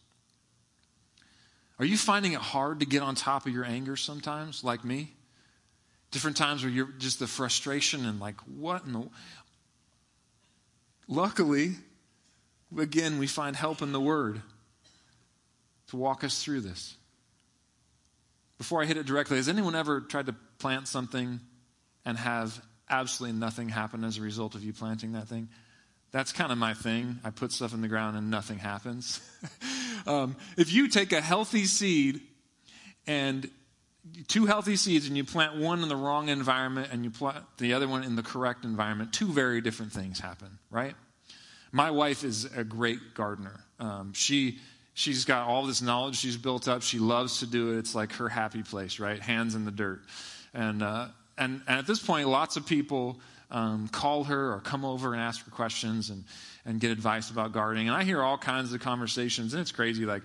Are 1.79 1.85
you 1.85 1.97
finding 1.97 2.33
it 2.33 2.41
hard 2.41 2.81
to 2.81 2.87
get 2.87 3.03
on 3.03 3.15
top 3.15 3.47
of 3.47 3.53
your 3.53 3.65
anger 3.65 3.97
sometimes, 3.97 4.63
like 4.65 4.85
me? 4.85 5.13
Different 6.11 6.37
times 6.37 6.63
where 6.63 6.73
you're 6.73 6.93
just 6.99 7.19
the 7.19 7.27
frustration 7.27 8.07
and 8.07 8.21
like, 8.21 8.41
what 8.43 8.85
in 8.85 8.93
the. 8.93 9.09
Luckily, 11.09 11.73
again, 12.79 13.19
we 13.19 13.27
find 13.27 13.57
help 13.57 13.83
in 13.83 13.93
the 13.93 14.01
word 14.01 14.41
to 15.89 15.97
walk 15.97 16.25
us 16.25 16.43
through 16.43 16.61
this 16.61 16.97
before 18.59 18.83
I 18.83 18.87
hit 18.87 18.97
it 18.97 19.07
directly, 19.07 19.37
has 19.37 19.49
anyone 19.49 19.75
ever 19.75 20.01
tried 20.01 20.27
to 20.27 20.35
plant 20.59 20.89
something 20.89 21.41
and 22.05 22.19
have 22.19 22.61
absolutely 22.89 23.39
nothing 23.39 23.69
happen 23.69 24.05
as 24.05 24.19
a 24.19 24.23
result 24.23 24.55
of 24.55 24.63
you 24.63 24.73
planting 24.73 25.13
that 25.13 25.29
thing. 25.29 25.49
That's 26.13 26.33
kind 26.33 26.53
of 26.53 26.59
my 26.59 26.75
thing. 26.75 27.19
I 27.25 27.31
put 27.31 27.51
stuff 27.51 27.75
in 27.75 27.81
the 27.81 27.89
ground 27.89 28.17
and 28.17 28.31
nothing 28.31 28.59
happens. 28.59 29.21
um, 30.07 30.37
if 30.57 30.73
you 30.73 30.89
take 30.89 31.13
a 31.13 31.21
healthy 31.21 31.65
seed 31.65 32.21
and 33.07 33.51
two 34.29 34.47
healthy 34.47 34.77
seeds 34.77 35.09
and 35.09 35.17
you 35.17 35.25
plant 35.25 35.57
one 35.57 35.83
in 35.83 35.89
the 35.89 35.97
wrong 35.97 36.29
environment 36.29 36.89
and 36.93 37.05
you 37.05 37.11
plant 37.11 37.45
the 37.59 37.75
other 37.75 37.89
one 37.89 38.05
in 38.05 38.17
the 38.17 38.23
correct 38.23 38.65
environment, 38.65 39.13
two 39.13 39.33
very 39.33 39.61
different 39.61 39.93
things 39.93 40.21
happen, 40.21 40.59
right? 40.71 40.95
My 41.73 41.91
wife 41.91 42.23
is 42.23 42.45
a 42.45 42.63
great 42.63 43.15
gardener. 43.15 43.59
Um, 43.81 44.13
she 44.13 44.59
she's 44.95 45.25
got 45.25 45.47
all 45.47 45.67
this 45.67 45.83
knowledge 45.83 46.17
she's 46.17 46.37
built 46.37 46.69
up. 46.69 46.83
She 46.83 46.99
loves 46.99 47.41
to 47.41 47.47
do 47.47 47.73
it. 47.75 47.79
It's 47.79 47.95
like 47.95 48.13
her 48.15 48.29
happy 48.29 48.63
place, 48.63 48.99
right? 48.99 49.21
Hands 49.21 49.55
in 49.55 49.65
the 49.65 49.71
dirt. 49.71 50.01
And 50.55 50.83
uh, 50.83 51.09
and, 51.37 51.61
and 51.67 51.79
at 51.79 51.87
this 51.87 52.01
point, 52.01 52.29
lots 52.29 52.57
of 52.57 52.65
people 52.65 53.19
um, 53.51 53.89
call 53.89 54.25
her 54.25 54.53
or 54.53 54.61
come 54.61 54.85
over 54.85 55.13
and 55.13 55.21
ask 55.21 55.45
her 55.45 55.51
questions 55.51 56.11
and 56.11 56.25
and 56.65 56.81
get 56.81 56.91
advice 56.91 57.31
about 57.31 57.53
gardening. 57.53 57.89
And 57.89 57.97
I 57.97 58.05
hear 58.05 58.23
all 58.23 58.39
kinds 58.39 58.73
of 58.73 58.81
conversations, 58.81 59.53
and 59.53 59.61
it's 59.61 59.73
crazy. 59.73 60.07
Like 60.07 60.23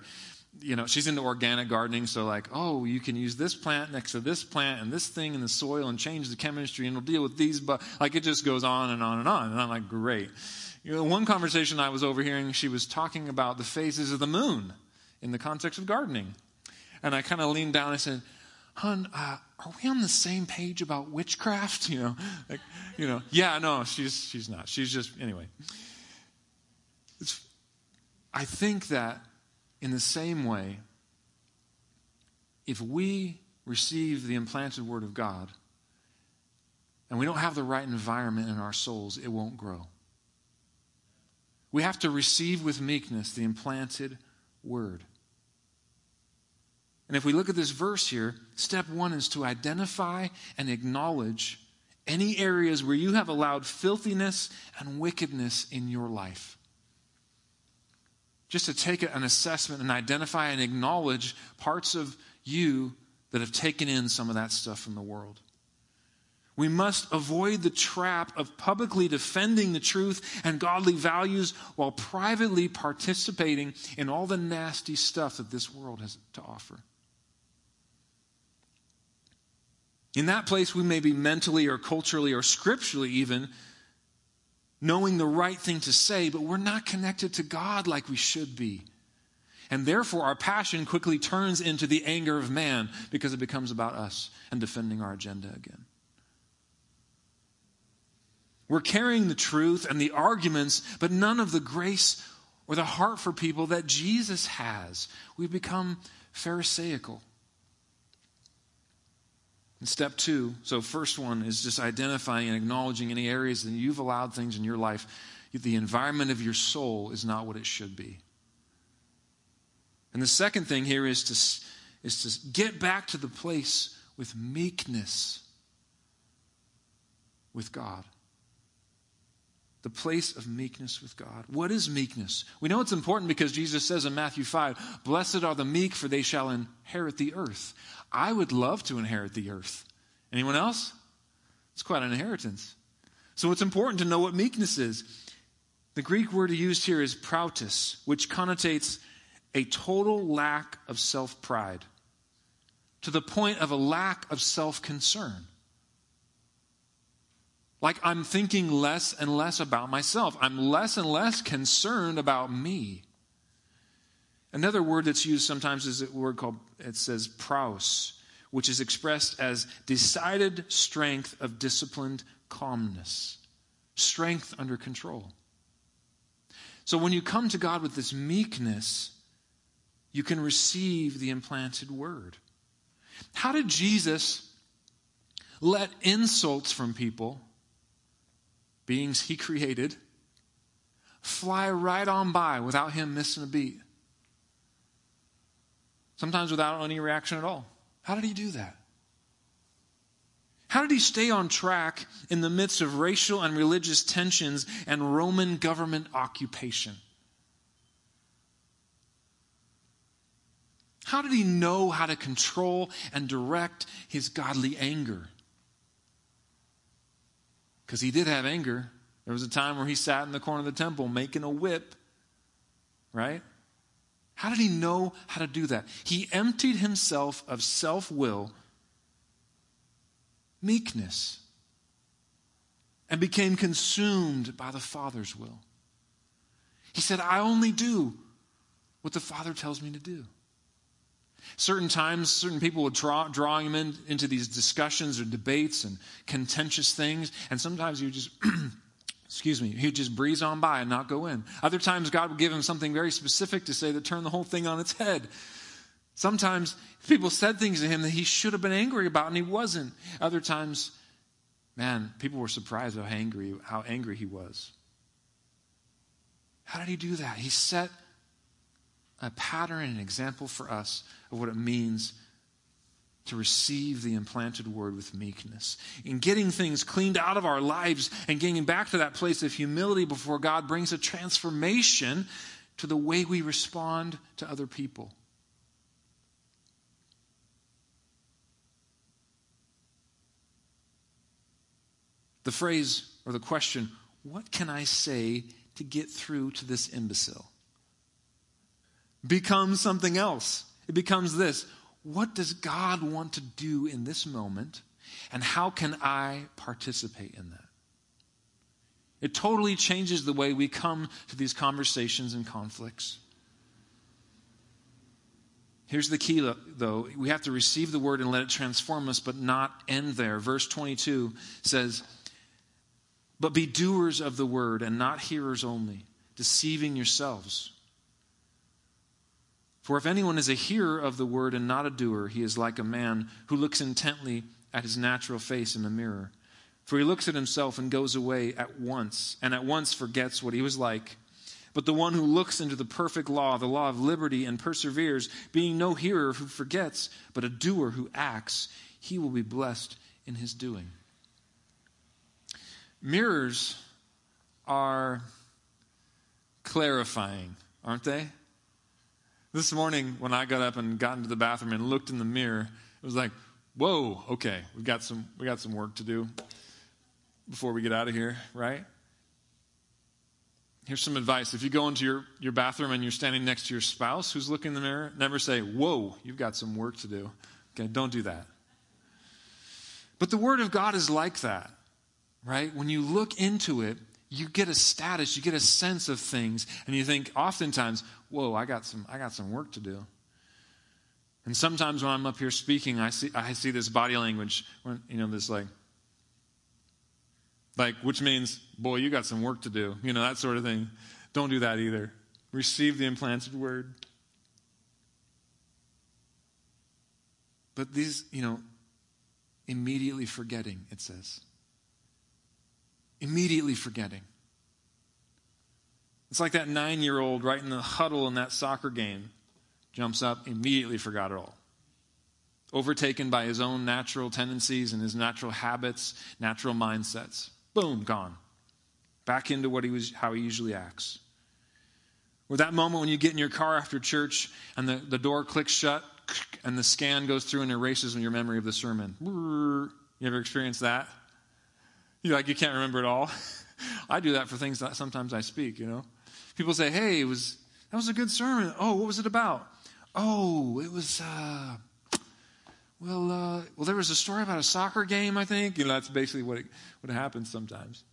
you 0.60 0.76
know, 0.76 0.86
she's 0.86 1.06
into 1.06 1.22
organic 1.22 1.68
gardening, 1.68 2.06
so 2.06 2.24
like, 2.24 2.48
oh, 2.52 2.84
you 2.84 3.00
can 3.00 3.16
use 3.16 3.36
this 3.36 3.54
plant 3.54 3.92
next 3.92 4.12
to 4.12 4.20
this 4.20 4.44
plant 4.44 4.82
and 4.82 4.92
this 4.92 5.08
thing 5.08 5.34
in 5.34 5.40
the 5.40 5.48
soil 5.48 5.88
and 5.88 5.98
change 5.98 6.28
the 6.28 6.36
chemistry 6.36 6.86
and 6.86 6.96
it'll 6.96 7.06
deal 7.06 7.22
with 7.22 7.36
these, 7.36 7.60
but 7.60 7.80
like 8.00 8.14
it 8.14 8.22
just 8.22 8.44
goes 8.44 8.64
on 8.64 8.90
and 8.90 9.02
on 9.02 9.20
and 9.20 9.28
on. 9.28 9.52
And 9.52 9.60
I'm 9.60 9.68
like, 9.68 9.88
great. 9.88 10.28
You 10.82 10.92
know, 10.92 11.04
one 11.04 11.26
conversation 11.26 11.78
I 11.78 11.90
was 11.90 12.02
overhearing, 12.02 12.52
she 12.52 12.68
was 12.68 12.86
talking 12.86 13.28
about 13.28 13.58
the 13.58 13.64
phases 13.64 14.12
of 14.12 14.18
the 14.18 14.26
moon 14.26 14.72
in 15.20 15.30
the 15.30 15.38
context 15.38 15.78
of 15.78 15.86
gardening. 15.86 16.34
And 17.02 17.14
I 17.14 17.22
kind 17.22 17.40
of 17.40 17.50
leaned 17.50 17.74
down 17.74 17.86
and 17.86 17.94
I 17.94 17.98
said, 17.98 18.22
Hun, 18.74 19.08
uh, 19.14 19.36
are 19.58 19.72
we 19.82 19.90
on 19.90 20.00
the 20.00 20.08
same 20.08 20.46
page 20.46 20.80
about 20.80 21.10
witchcraft? 21.10 21.88
You 21.90 22.00
know, 22.00 22.16
like, 22.48 22.60
you 22.96 23.06
know, 23.06 23.20
yeah, 23.30 23.58
no, 23.58 23.84
she's 23.84 24.24
she's 24.24 24.48
not. 24.48 24.68
She's 24.68 24.90
just 24.92 25.12
anyway. 25.20 25.48
It's, 27.20 27.40
I 28.32 28.44
think 28.44 28.88
that 28.88 29.20
in 29.82 29.90
the 29.90 30.00
same 30.00 30.44
way, 30.44 30.78
if 32.66 32.80
we 32.80 33.40
receive 33.66 34.26
the 34.26 34.34
implanted 34.34 34.86
Word 34.86 35.02
of 35.02 35.12
God 35.12 35.50
and 37.10 37.18
we 37.18 37.26
don't 37.26 37.38
have 37.38 37.54
the 37.54 37.64
right 37.64 37.84
environment 37.84 38.48
in 38.48 38.58
our 38.58 38.72
souls, 38.72 39.18
it 39.18 39.28
won't 39.28 39.56
grow. 39.56 39.88
We 41.72 41.82
have 41.82 41.98
to 42.00 42.10
receive 42.10 42.64
with 42.64 42.80
meekness 42.80 43.32
the 43.32 43.44
implanted 43.44 44.18
Word. 44.62 45.04
And 47.08 47.16
if 47.16 47.24
we 47.24 47.32
look 47.32 47.48
at 47.48 47.56
this 47.56 47.70
verse 47.70 48.08
here, 48.08 48.36
step 48.54 48.88
one 48.88 49.12
is 49.12 49.28
to 49.30 49.44
identify 49.44 50.28
and 50.56 50.68
acknowledge 50.68 51.60
any 52.06 52.38
areas 52.38 52.84
where 52.84 52.94
you 52.94 53.14
have 53.14 53.28
allowed 53.28 53.66
filthiness 53.66 54.50
and 54.78 55.00
wickedness 55.00 55.66
in 55.70 55.88
your 55.88 56.08
life 56.08 56.56
just 58.50 58.66
to 58.66 58.74
take 58.74 59.02
an 59.02 59.22
assessment 59.22 59.80
and 59.80 59.90
identify 59.90 60.48
and 60.48 60.60
acknowledge 60.60 61.36
parts 61.56 61.94
of 61.94 62.16
you 62.44 62.92
that 63.30 63.40
have 63.40 63.52
taken 63.52 63.88
in 63.88 64.08
some 64.08 64.28
of 64.28 64.34
that 64.34 64.50
stuff 64.50 64.80
from 64.80 64.96
the 64.96 65.00
world. 65.00 65.40
We 66.60 66.68
must 66.68 67.10
avoid 67.10 67.62
the 67.62 67.70
trap 67.70 68.36
of 68.36 68.58
publicly 68.58 69.08
defending 69.08 69.72
the 69.72 69.80
truth 69.80 70.42
and 70.44 70.60
godly 70.60 70.92
values 70.92 71.52
while 71.74 71.90
privately 71.90 72.68
participating 72.68 73.72
in 73.96 74.10
all 74.10 74.26
the 74.26 74.36
nasty 74.36 74.94
stuff 74.94 75.38
that 75.38 75.50
this 75.50 75.74
world 75.74 76.02
has 76.02 76.18
to 76.34 76.42
offer. 76.42 76.80
In 80.14 80.26
that 80.26 80.44
place, 80.44 80.74
we 80.74 80.82
may 80.82 81.00
be 81.00 81.14
mentally 81.14 81.66
or 81.66 81.78
culturally 81.78 82.34
or 82.34 82.42
scripturally 82.42 83.08
even 83.08 83.48
knowing 84.82 85.16
the 85.16 85.24
right 85.24 85.58
thing 85.58 85.80
to 85.80 85.94
say, 85.94 86.28
but 86.28 86.42
we're 86.42 86.58
not 86.58 86.84
connected 86.84 87.32
to 87.32 87.42
God 87.42 87.86
like 87.86 88.10
we 88.10 88.16
should 88.16 88.54
be. 88.54 88.82
And 89.70 89.86
therefore, 89.86 90.24
our 90.24 90.36
passion 90.36 90.84
quickly 90.84 91.18
turns 91.18 91.62
into 91.62 91.86
the 91.86 92.04
anger 92.04 92.36
of 92.36 92.50
man 92.50 92.90
because 93.10 93.32
it 93.32 93.38
becomes 93.38 93.70
about 93.70 93.94
us 93.94 94.28
and 94.50 94.60
defending 94.60 95.00
our 95.00 95.14
agenda 95.14 95.48
again. 95.56 95.86
We're 98.70 98.80
carrying 98.80 99.26
the 99.26 99.34
truth 99.34 99.84
and 99.90 100.00
the 100.00 100.12
arguments, 100.12 100.82
but 101.00 101.10
none 101.10 101.40
of 101.40 101.50
the 101.50 101.58
grace 101.58 102.24
or 102.68 102.76
the 102.76 102.84
heart 102.84 103.18
for 103.18 103.32
people 103.32 103.66
that 103.66 103.84
Jesus 103.84 104.46
has. 104.46 105.08
We've 105.36 105.50
become 105.50 105.98
Pharisaical. 106.30 107.20
And 109.80 109.88
step 109.88 110.16
two, 110.16 110.54
so 110.62 110.80
first 110.80 111.18
one 111.18 111.42
is 111.42 111.64
just 111.64 111.80
identifying 111.80 112.46
and 112.46 112.56
acknowledging 112.56 113.10
any 113.10 113.28
areas 113.28 113.64
that 113.64 113.72
you've 113.72 113.98
allowed 113.98 114.34
things 114.34 114.56
in 114.56 114.62
your 114.62 114.76
life. 114.76 115.04
The 115.52 115.74
environment 115.74 116.30
of 116.30 116.40
your 116.40 116.54
soul 116.54 117.10
is 117.10 117.24
not 117.24 117.46
what 117.46 117.56
it 117.56 117.66
should 117.66 117.96
be. 117.96 118.18
And 120.12 120.22
the 120.22 120.28
second 120.28 120.68
thing 120.68 120.84
here 120.84 121.08
is 121.08 121.24
to, 121.24 122.06
is 122.06 122.22
to 122.22 122.48
get 122.52 122.78
back 122.78 123.08
to 123.08 123.16
the 123.16 123.26
place 123.26 123.98
with 124.16 124.36
meekness 124.36 125.40
with 127.52 127.72
God. 127.72 128.04
The 129.82 129.90
place 129.90 130.36
of 130.36 130.46
meekness 130.46 131.00
with 131.00 131.16
God. 131.16 131.44
What 131.48 131.70
is 131.70 131.88
meekness? 131.88 132.44
We 132.60 132.68
know 132.68 132.80
it's 132.80 132.92
important 132.92 133.28
because 133.28 133.52
Jesus 133.52 133.86
says 133.86 134.04
in 134.04 134.14
Matthew 134.14 134.44
5, 134.44 135.00
Blessed 135.04 135.42
are 135.42 135.54
the 135.54 135.64
meek, 135.64 135.94
for 135.94 136.06
they 136.06 136.20
shall 136.22 136.50
inherit 136.50 137.16
the 137.16 137.34
earth. 137.34 137.72
I 138.12 138.32
would 138.32 138.52
love 138.52 138.82
to 138.84 138.98
inherit 138.98 139.32
the 139.32 139.50
earth. 139.50 139.84
Anyone 140.32 140.56
else? 140.56 140.92
It's 141.72 141.82
quite 141.82 142.02
an 142.02 142.12
inheritance. 142.12 142.74
So 143.36 143.52
it's 143.52 143.62
important 143.62 144.00
to 144.00 144.04
know 144.04 144.18
what 144.18 144.34
meekness 144.34 144.76
is. 144.76 145.04
The 145.94 146.02
Greek 146.02 146.32
word 146.32 146.50
used 146.50 146.84
here 146.84 147.00
is 147.00 147.14
prautos, 147.14 147.96
which 148.04 148.28
connotates 148.28 148.98
a 149.54 149.64
total 149.64 150.26
lack 150.26 150.78
of 150.88 150.98
self 150.98 151.40
pride 151.42 151.84
to 153.02 153.10
the 153.10 153.22
point 153.22 153.58
of 153.58 153.70
a 153.70 153.76
lack 153.76 154.30
of 154.30 154.40
self 154.40 154.82
concern. 154.82 155.46
Like 157.80 157.98
I'm 158.02 158.24
thinking 158.24 158.70
less 158.70 159.14
and 159.14 159.36
less 159.36 159.60
about 159.60 159.90
myself. 159.90 160.36
I'm 160.40 160.58
less 160.58 160.96
and 160.96 161.06
less 161.06 161.40
concerned 161.40 162.18
about 162.18 162.52
me. 162.52 163.02
Another 164.52 164.82
word 164.82 165.04
that's 165.04 165.24
used 165.24 165.46
sometimes 165.46 165.86
is 165.86 166.02
a 166.02 166.10
word 166.10 166.36
called, 166.36 166.56
it 166.78 166.96
says 166.96 167.28
praus, 167.28 168.14
which 168.50 168.68
is 168.68 168.80
expressed 168.80 169.38
as 169.40 169.66
decided 169.86 170.64
strength 170.68 171.40
of 171.40 171.58
disciplined 171.58 172.24
calmness, 172.48 173.38
strength 173.94 174.54
under 174.58 174.76
control. 174.76 175.32
So 176.84 176.98
when 176.98 177.12
you 177.12 177.22
come 177.22 177.48
to 177.50 177.58
God 177.58 177.82
with 177.82 177.94
this 177.94 178.12
meekness, 178.12 179.12
you 180.12 180.24
can 180.24 180.40
receive 180.40 181.20
the 181.20 181.30
implanted 181.30 181.90
word. 181.90 182.36
How 183.32 183.52
did 183.52 183.68
Jesus 183.68 184.52
let 185.60 185.90
insults 186.02 186.72
from 186.72 186.94
people, 186.94 187.40
beings 188.90 189.22
he 189.22 189.36
created, 189.36 189.94
fly 191.22 191.70
right 191.70 192.08
on 192.08 192.32
by 192.32 192.58
without 192.58 192.92
him 192.92 193.14
missing 193.14 193.44
a 193.44 193.46
beat? 193.46 193.80
sometimes 196.20 196.50
without 196.50 196.82
any 196.82 197.00
reaction 197.00 197.38
at 197.38 197.44
all. 197.44 197.64
How 198.02 198.14
did 198.14 198.24
he 198.24 198.34
do 198.34 198.50
that? 198.50 198.76
How 200.68 200.82
did 200.82 200.90
he 200.90 200.98
stay 200.98 201.30
on 201.30 201.48
track 201.48 202.04
in 202.28 202.42
the 202.42 202.50
midst 202.50 202.82
of 202.82 202.98
racial 202.98 203.40
and 203.40 203.56
religious 203.56 204.04
tensions 204.04 204.66
and 204.86 205.16
Roman 205.16 205.56
government 205.56 206.08
occupation? 206.12 206.94
How 211.06 211.22
did 211.22 211.32
he 211.32 211.42
know 211.42 211.88
how 211.88 212.04
to 212.04 212.16
control 212.16 212.90
and 213.14 213.26
direct 213.26 213.86
his 214.06 214.28
godly 214.28 214.76
anger? 214.76 215.30
Because 217.90 218.02
he 218.02 218.12
did 218.12 218.28
have 218.28 218.46
anger. 218.46 218.88
There 219.24 219.32
was 219.32 219.42
a 219.42 219.50
time 219.50 219.76
where 219.76 219.84
he 219.84 219.96
sat 219.96 220.22
in 220.24 220.30
the 220.30 220.38
corner 220.38 220.60
of 220.60 220.64
the 220.64 220.70
temple 220.70 221.08
making 221.08 221.42
a 221.42 221.50
whip, 221.50 221.96
right? 223.12 223.42
How 224.34 224.48
did 224.48 224.58
he 224.58 224.68
know 224.68 225.12
how 225.26 225.40
to 225.40 225.48
do 225.48 225.66
that? 225.66 225.88
He 226.04 226.28
emptied 226.30 226.76
himself 226.76 227.42
of 227.48 227.64
self 227.64 228.08
will, 228.12 228.52
meekness, 230.62 231.40
and 233.08 233.20
became 233.20 233.56
consumed 233.56 234.56
by 234.56 234.70
the 234.70 234.78
Father's 234.78 235.34
will. 235.34 235.58
He 236.92 237.00
said, 237.00 237.18
I 237.18 237.40
only 237.40 237.72
do 237.72 238.14
what 239.02 239.14
the 239.14 239.18
Father 239.18 239.52
tells 239.52 239.82
me 239.82 239.90
to 239.90 239.98
do. 239.98 240.26
Certain 241.56 241.88
times, 241.88 242.30
certain 242.30 242.60
people 242.60 242.82
would 242.82 242.94
draw, 242.94 243.58
him 243.58 243.74
in, 243.74 243.94
into 244.08 244.26
these 244.26 244.48
discussions 244.48 245.20
or 245.20 245.24
debates 245.24 245.84
and 245.84 245.98
contentious 246.26 246.92
things, 246.94 247.32
and 247.50 247.60
sometimes 247.60 248.00
he 248.00 248.06
would 248.06 248.14
just 248.14 248.30
excuse 249.30 249.62
me, 249.62 249.68
he'd 249.68 249.94
just 249.94 250.16
breeze 250.16 250.42
on 250.42 250.60
by 250.60 250.80
and 250.80 250.90
not 250.90 251.08
go 251.08 251.26
in. 251.26 251.44
Other 251.62 251.78
times, 251.78 252.10
God 252.10 252.30
would 252.30 252.38
give 252.38 252.52
him 252.52 252.62
something 252.62 252.92
very 252.92 253.12
specific 253.12 253.66
to 253.66 253.74
say 253.74 253.92
that 253.92 254.04
turned 254.04 254.26
the 254.26 254.30
whole 254.30 254.42
thing 254.42 254.66
on 254.66 254.80
its 254.80 254.92
head. 254.94 255.28
Sometimes 256.16 256.74
people 257.06 257.30
said 257.30 257.58
things 257.58 257.80
to 257.80 257.86
him 257.86 258.02
that 258.02 258.10
he 258.10 258.24
should 258.24 258.52
have 258.52 258.60
been 258.60 258.72
angry 258.72 259.06
about 259.06 259.28
and 259.28 259.36
he 259.36 259.42
wasn't. 259.42 259.92
Other 260.20 260.40
times, 260.40 260.90
man, 261.76 262.12
people 262.18 262.40
were 262.40 262.48
surprised 262.48 262.98
how 262.98 263.04
angry, 263.04 263.54
how 263.62 263.84
angry 263.86 264.16
he 264.16 264.26
was. 264.26 264.72
How 266.64 266.80
did 266.80 266.88
he 266.88 266.96
do 266.96 267.16
that? 267.16 267.38
He 267.38 267.50
set 267.50 267.88
a 269.20 269.30
pattern 269.30 269.82
and 269.82 269.94
an 269.96 270.00
example 270.00 270.48
for 270.48 270.70
us 270.70 271.02
of 271.30 271.38
what 271.38 271.48
it 271.48 271.56
means 271.56 272.14
to 273.26 273.36
receive 273.36 274.02
the 274.02 274.14
implanted 274.14 274.66
word 274.66 274.96
with 274.96 275.14
meekness. 275.14 275.76
In 276.04 276.18
getting 276.18 276.50
things 276.50 276.84
cleaned 276.84 277.18
out 277.18 277.36
of 277.36 277.44
our 277.44 277.60
lives 277.60 278.10
and 278.28 278.40
getting 278.40 278.64
back 278.64 278.90
to 278.90 278.98
that 278.98 279.14
place 279.14 279.42
of 279.42 279.52
humility 279.52 280.04
before 280.04 280.38
God 280.38 280.66
brings 280.66 280.92
a 280.92 280.98
transformation 280.98 282.26
to 282.78 282.86
the 282.86 282.96
way 282.96 283.24
we 283.24 283.42
respond 283.42 284.18
to 284.38 284.50
other 284.50 284.66
people. 284.66 285.12
The 292.44 292.52
phrase 292.52 293.06
or 293.26 293.32
the 293.32 293.38
question, 293.38 293.90
what 294.22 294.50
can 294.50 294.70
I 294.70 294.84
say 294.84 295.44
to 295.76 295.84
get 295.84 296.10
through 296.10 296.52
to 296.52 296.64
this 296.64 296.92
imbecile? 296.92 297.50
Becomes 299.26 299.80
something 299.80 300.16
else. 300.16 300.64
It 300.88 300.94
becomes 300.94 301.36
this 301.36 301.66
what 302.02 302.34
does 302.34 302.54
God 302.54 303.02
want 303.02 303.34
to 303.34 303.40
do 303.40 303.86
in 303.86 304.04
this 304.04 304.26
moment, 304.26 304.82
and 305.32 305.42
how 305.42 305.70
can 305.70 305.96
I 306.02 306.44
participate 306.56 307.34
in 307.34 307.50
that? 307.50 307.64
It 309.20 309.34
totally 309.34 309.76
changes 309.76 310.24
the 310.24 310.32
way 310.32 310.54
we 310.54 310.66
come 310.66 311.08
to 311.28 311.36
these 311.36 311.52
conversations 311.52 312.32
and 312.32 312.46
conflicts. 312.46 313.18
Here's 315.88 316.08
the 316.08 316.18
key, 316.18 316.40
though. 316.76 317.08
We 317.18 317.28
have 317.30 317.42
to 317.42 317.52
receive 317.52 317.92
the 317.92 317.98
word 317.98 318.20
and 318.20 318.30
let 318.30 318.42
it 318.42 318.48
transform 318.48 319.08
us, 319.08 319.20
but 319.20 319.36
not 319.36 319.72
end 319.88 320.14
there. 320.14 320.38
Verse 320.38 320.66
22 320.68 321.34
says, 321.62 322.02
But 323.40 323.52
be 323.52 323.66
doers 323.66 324.20
of 324.20 324.36
the 324.36 324.46
word 324.46 324.82
and 324.82 324.98
not 324.98 325.20
hearers 325.20 325.64
only, 325.64 326.04
deceiving 326.36 326.96
yourselves. 326.96 327.72
For 329.90 329.96
if 329.96 330.06
anyone 330.06 330.38
is 330.38 330.48
a 330.48 330.54
hearer 330.54 331.00
of 331.00 331.16
the 331.16 331.26
word 331.26 331.52
and 331.52 331.66
not 331.66 331.84
a 331.84 331.90
doer, 331.90 332.28
he 332.28 332.44
is 332.44 332.56
like 332.56 332.78
a 332.78 332.84
man 332.84 333.28
who 333.46 333.56
looks 333.56 333.80
intently 333.80 334.44
at 334.72 334.84
his 334.84 334.96
natural 334.96 335.40
face 335.40 335.74
in 335.74 335.82
the 335.82 335.90
mirror. 335.90 336.30
For 336.84 336.96
he 336.96 337.04
looks 337.04 337.26
at 337.26 337.34
himself 337.34 337.76
and 337.76 337.90
goes 337.90 338.14
away 338.14 338.54
at 338.54 338.78
once, 338.78 339.36
and 339.42 339.52
at 339.52 339.64
once 339.64 339.92
forgets 339.92 340.44
what 340.44 340.54
he 340.54 340.62
was 340.62 340.78
like. 340.78 341.16
But 341.74 341.86
the 341.86 341.92
one 341.92 342.12
who 342.12 342.22
looks 342.22 342.60
into 342.60 342.76
the 342.76 342.84
perfect 342.84 343.28
law, 343.28 343.58
the 343.58 343.66
law 343.66 343.88
of 343.88 343.98
liberty, 343.98 344.44
and 344.44 344.60
perseveres, 344.60 345.28
being 345.50 345.76
no 345.76 345.94
hearer 345.94 346.34
who 346.34 346.46
forgets, 346.46 347.10
but 347.34 347.42
a 347.42 347.48
doer 347.48 347.90
who 347.90 348.10
acts, 348.14 348.68
he 349.00 349.18
will 349.18 349.30
be 349.30 349.42
blessed 349.42 349.96
in 350.24 350.36
his 350.36 350.54
doing. 350.54 350.88
Mirrors 353.02 353.76
are 354.68 355.22
clarifying, 356.62 357.56
aren't 357.84 358.04
they? 358.04 358.28
This 359.52 359.72
morning, 359.72 360.14
when 360.20 360.32
I 360.32 360.44
got 360.44 360.62
up 360.62 360.76
and 360.76 360.96
got 360.96 361.16
into 361.16 361.28
the 361.28 361.34
bathroom 361.34 361.72
and 361.72 361.90
looked 361.90 362.08
in 362.08 362.18
the 362.18 362.24
mirror, 362.24 362.68
it 363.02 363.04
was 363.04 363.16
like, 363.16 363.32
whoa, 363.76 364.22
okay, 364.30 364.60
we've 364.76 364.84
got 364.84 365.02
some, 365.02 365.26
we 365.38 365.44
got 365.44 365.58
some 365.58 365.72
work 365.72 365.96
to 365.96 366.04
do 366.04 366.28
before 367.48 367.72
we 367.72 367.82
get 367.82 367.92
out 367.92 368.06
of 368.06 368.14
here, 368.14 368.36
right? 368.54 368.84
Here's 370.86 371.02
some 371.02 371.16
advice. 371.16 371.52
If 371.52 371.64
you 371.64 371.70
go 371.70 371.88
into 371.88 372.04
your, 372.04 372.24
your 372.38 372.52
bathroom 372.52 372.92
and 372.92 373.02
you're 373.02 373.10
standing 373.10 373.44
next 373.44 373.66
to 373.66 373.74
your 373.74 373.80
spouse 373.80 374.32
who's 374.32 374.48
looking 374.48 374.68
in 374.68 374.74
the 374.74 374.80
mirror, 374.80 375.12
never 375.18 375.40
say, 375.40 375.60
Whoa, 375.60 376.14
you've 376.22 376.36
got 376.36 376.54
some 376.54 376.76
work 376.76 376.96
to 376.98 377.08
do. 377.08 377.32
Okay, 377.74 377.88
don't 377.88 378.12
do 378.12 378.22
that. 378.22 378.46
But 380.20 380.30
the 380.30 380.36
Word 380.36 380.60
of 380.60 380.70
God 380.70 380.94
is 380.94 381.10
like 381.10 381.40
that, 381.40 381.70
right? 382.44 382.72
When 382.72 382.88
you 382.88 383.00
look 383.00 383.40
into 383.40 383.82
it, 383.82 383.98
you 384.30 384.48
get 384.48 384.68
a 384.68 384.74
status, 384.74 385.36
you 385.36 385.42
get 385.42 385.54
a 385.54 385.60
sense 385.60 386.08
of 386.08 386.20
things, 386.20 386.66
and 386.86 386.94
you 386.94 387.04
think 387.04 387.32
oftentimes, 387.34 388.04
whoa, 388.30 388.54
I 388.54 388.64
got 388.64 388.86
some, 388.86 389.04
I 389.10 389.18
got 389.18 389.32
some 389.32 389.50
work 389.50 389.72
to 389.72 389.80
do. 389.80 390.06
And 391.44 391.56
sometimes 391.56 392.04
when 392.04 392.12
I'm 392.12 392.26
up 392.26 392.38
here 392.38 392.52
speaking, 392.52 393.00
I 393.00 393.10
see, 393.10 393.30
I 393.34 393.54
see 393.54 393.72
this 393.72 393.88
body 393.88 394.16
language, 394.16 394.64
you 395.08 395.16
know, 395.16 395.26
this 395.26 395.50
like, 395.50 395.66
like, 397.76 397.96
which 398.02 398.22
means, 398.22 398.60
boy, 398.78 398.96
you 398.96 399.10
got 399.10 399.26
some 399.26 399.42
work 399.42 399.62
to 399.62 399.70
do, 399.70 399.96
you 400.02 400.12
know, 400.12 400.22
that 400.22 400.38
sort 400.38 400.56
of 400.56 400.62
thing. 400.62 400.88
Don't 401.32 401.50
do 401.50 401.60
that 401.60 401.78
either. 401.78 402.12
Receive 402.52 402.98
the 402.98 403.06
implanted 403.06 403.54
word. 403.54 403.94
But 407.74 407.94
these, 407.94 408.24
you 408.30 408.42
know, 408.42 408.60
immediately 409.66 410.26
forgetting, 410.26 410.86
it 410.90 411.00
says 411.00 411.40
immediately 413.20 413.74
forgetting. 413.74 414.22
It's 416.30 416.40
like 416.40 416.52
that 416.52 416.68
nine 416.68 417.02
year 417.02 417.18
old 417.18 417.42
right 417.44 417.60
in 417.60 417.70
the 417.70 417.80
huddle 417.80 418.28
in 418.28 418.34
that 418.34 418.52
soccer 418.52 418.90
game 418.90 419.30
jumps 419.92 420.22
up, 420.22 420.46
immediately 420.46 420.98
forgot 420.98 421.32
it 421.32 421.36
all. 421.36 421.54
Overtaken 422.72 423.30
by 423.30 423.46
his 423.46 423.60
own 423.60 423.84
natural 423.84 424.30
tendencies 424.30 424.92
and 424.92 425.02
his 425.02 425.16
natural 425.16 425.50
habits, 425.50 426.14
natural 426.38 426.72
mindsets. 426.72 427.50
Boom, 427.74 428.04
gone. 428.04 428.36
Back 429.24 429.50
into 429.50 429.68
what 429.68 429.82
he 429.82 429.90
was, 429.90 430.12
how 430.12 430.32
he 430.32 430.40
usually 430.40 430.72
acts. 430.72 431.18
Or 432.48 432.56
that 432.58 432.72
moment 432.72 433.00
when 433.00 433.08
you 433.08 433.16
get 433.16 433.32
in 433.32 433.38
your 433.38 433.48
car 433.48 433.76
after 433.76 433.98
church 433.98 434.50
and 434.76 434.88
the, 434.88 434.96
the 434.96 435.18
door 435.18 435.44
clicks 435.44 435.72
shut 435.72 436.04
and 436.64 436.78
the 436.78 436.84
scan 436.84 437.26
goes 437.26 437.44
through 437.44 437.62
and 437.62 437.72
erases 437.72 438.14
your 438.16 438.30
memory 438.30 438.58
of 438.58 438.64
the 438.64 438.72
sermon. 438.72 439.16
You 440.20 440.26
ever 440.26 440.38
experienced 440.38 440.80
that? 440.80 441.08
You 442.22 442.32
like 442.32 442.48
you 442.48 442.54
can't 442.54 442.74
remember 442.74 442.98
it 442.98 443.04
all. 443.04 443.30
I 444.10 444.20
do 444.20 444.32
that 444.32 444.48
for 444.48 444.56
things 444.56 444.80
that 444.80 444.96
sometimes 444.96 445.32
I 445.32 445.40
speak. 445.40 445.78
You 445.78 445.86
know, 445.86 446.02
people 446.56 446.74
say, 446.74 446.90
"Hey, 446.90 447.20
it 447.20 447.24
was 447.24 447.56
that 447.90 447.96
was 447.96 448.08
a 448.08 448.12
good 448.12 448.30
sermon." 448.30 448.74
Oh, 448.78 448.94
what 448.96 449.06
was 449.06 449.18
it 449.18 449.26
about? 449.26 449.66
Oh, 450.14 450.80
it 450.80 450.92
was. 450.92 451.20
Uh, 451.20 451.76
well, 453.00 453.30
uh, 453.30 453.62
well, 453.76 453.86
there 453.86 453.96
was 453.96 454.10
a 454.10 454.14
story 454.14 454.42
about 454.42 454.58
a 454.58 454.62
soccer 454.62 455.04
game. 455.04 455.38
I 455.38 455.46
think 455.46 455.78
you 455.78 455.84
know 455.84 455.94
that's 455.94 456.08
basically 456.08 456.42
what 456.42 456.58
it, 456.58 456.66
what 457.00 457.12
happens 457.12 457.50
sometimes. 457.50 458.04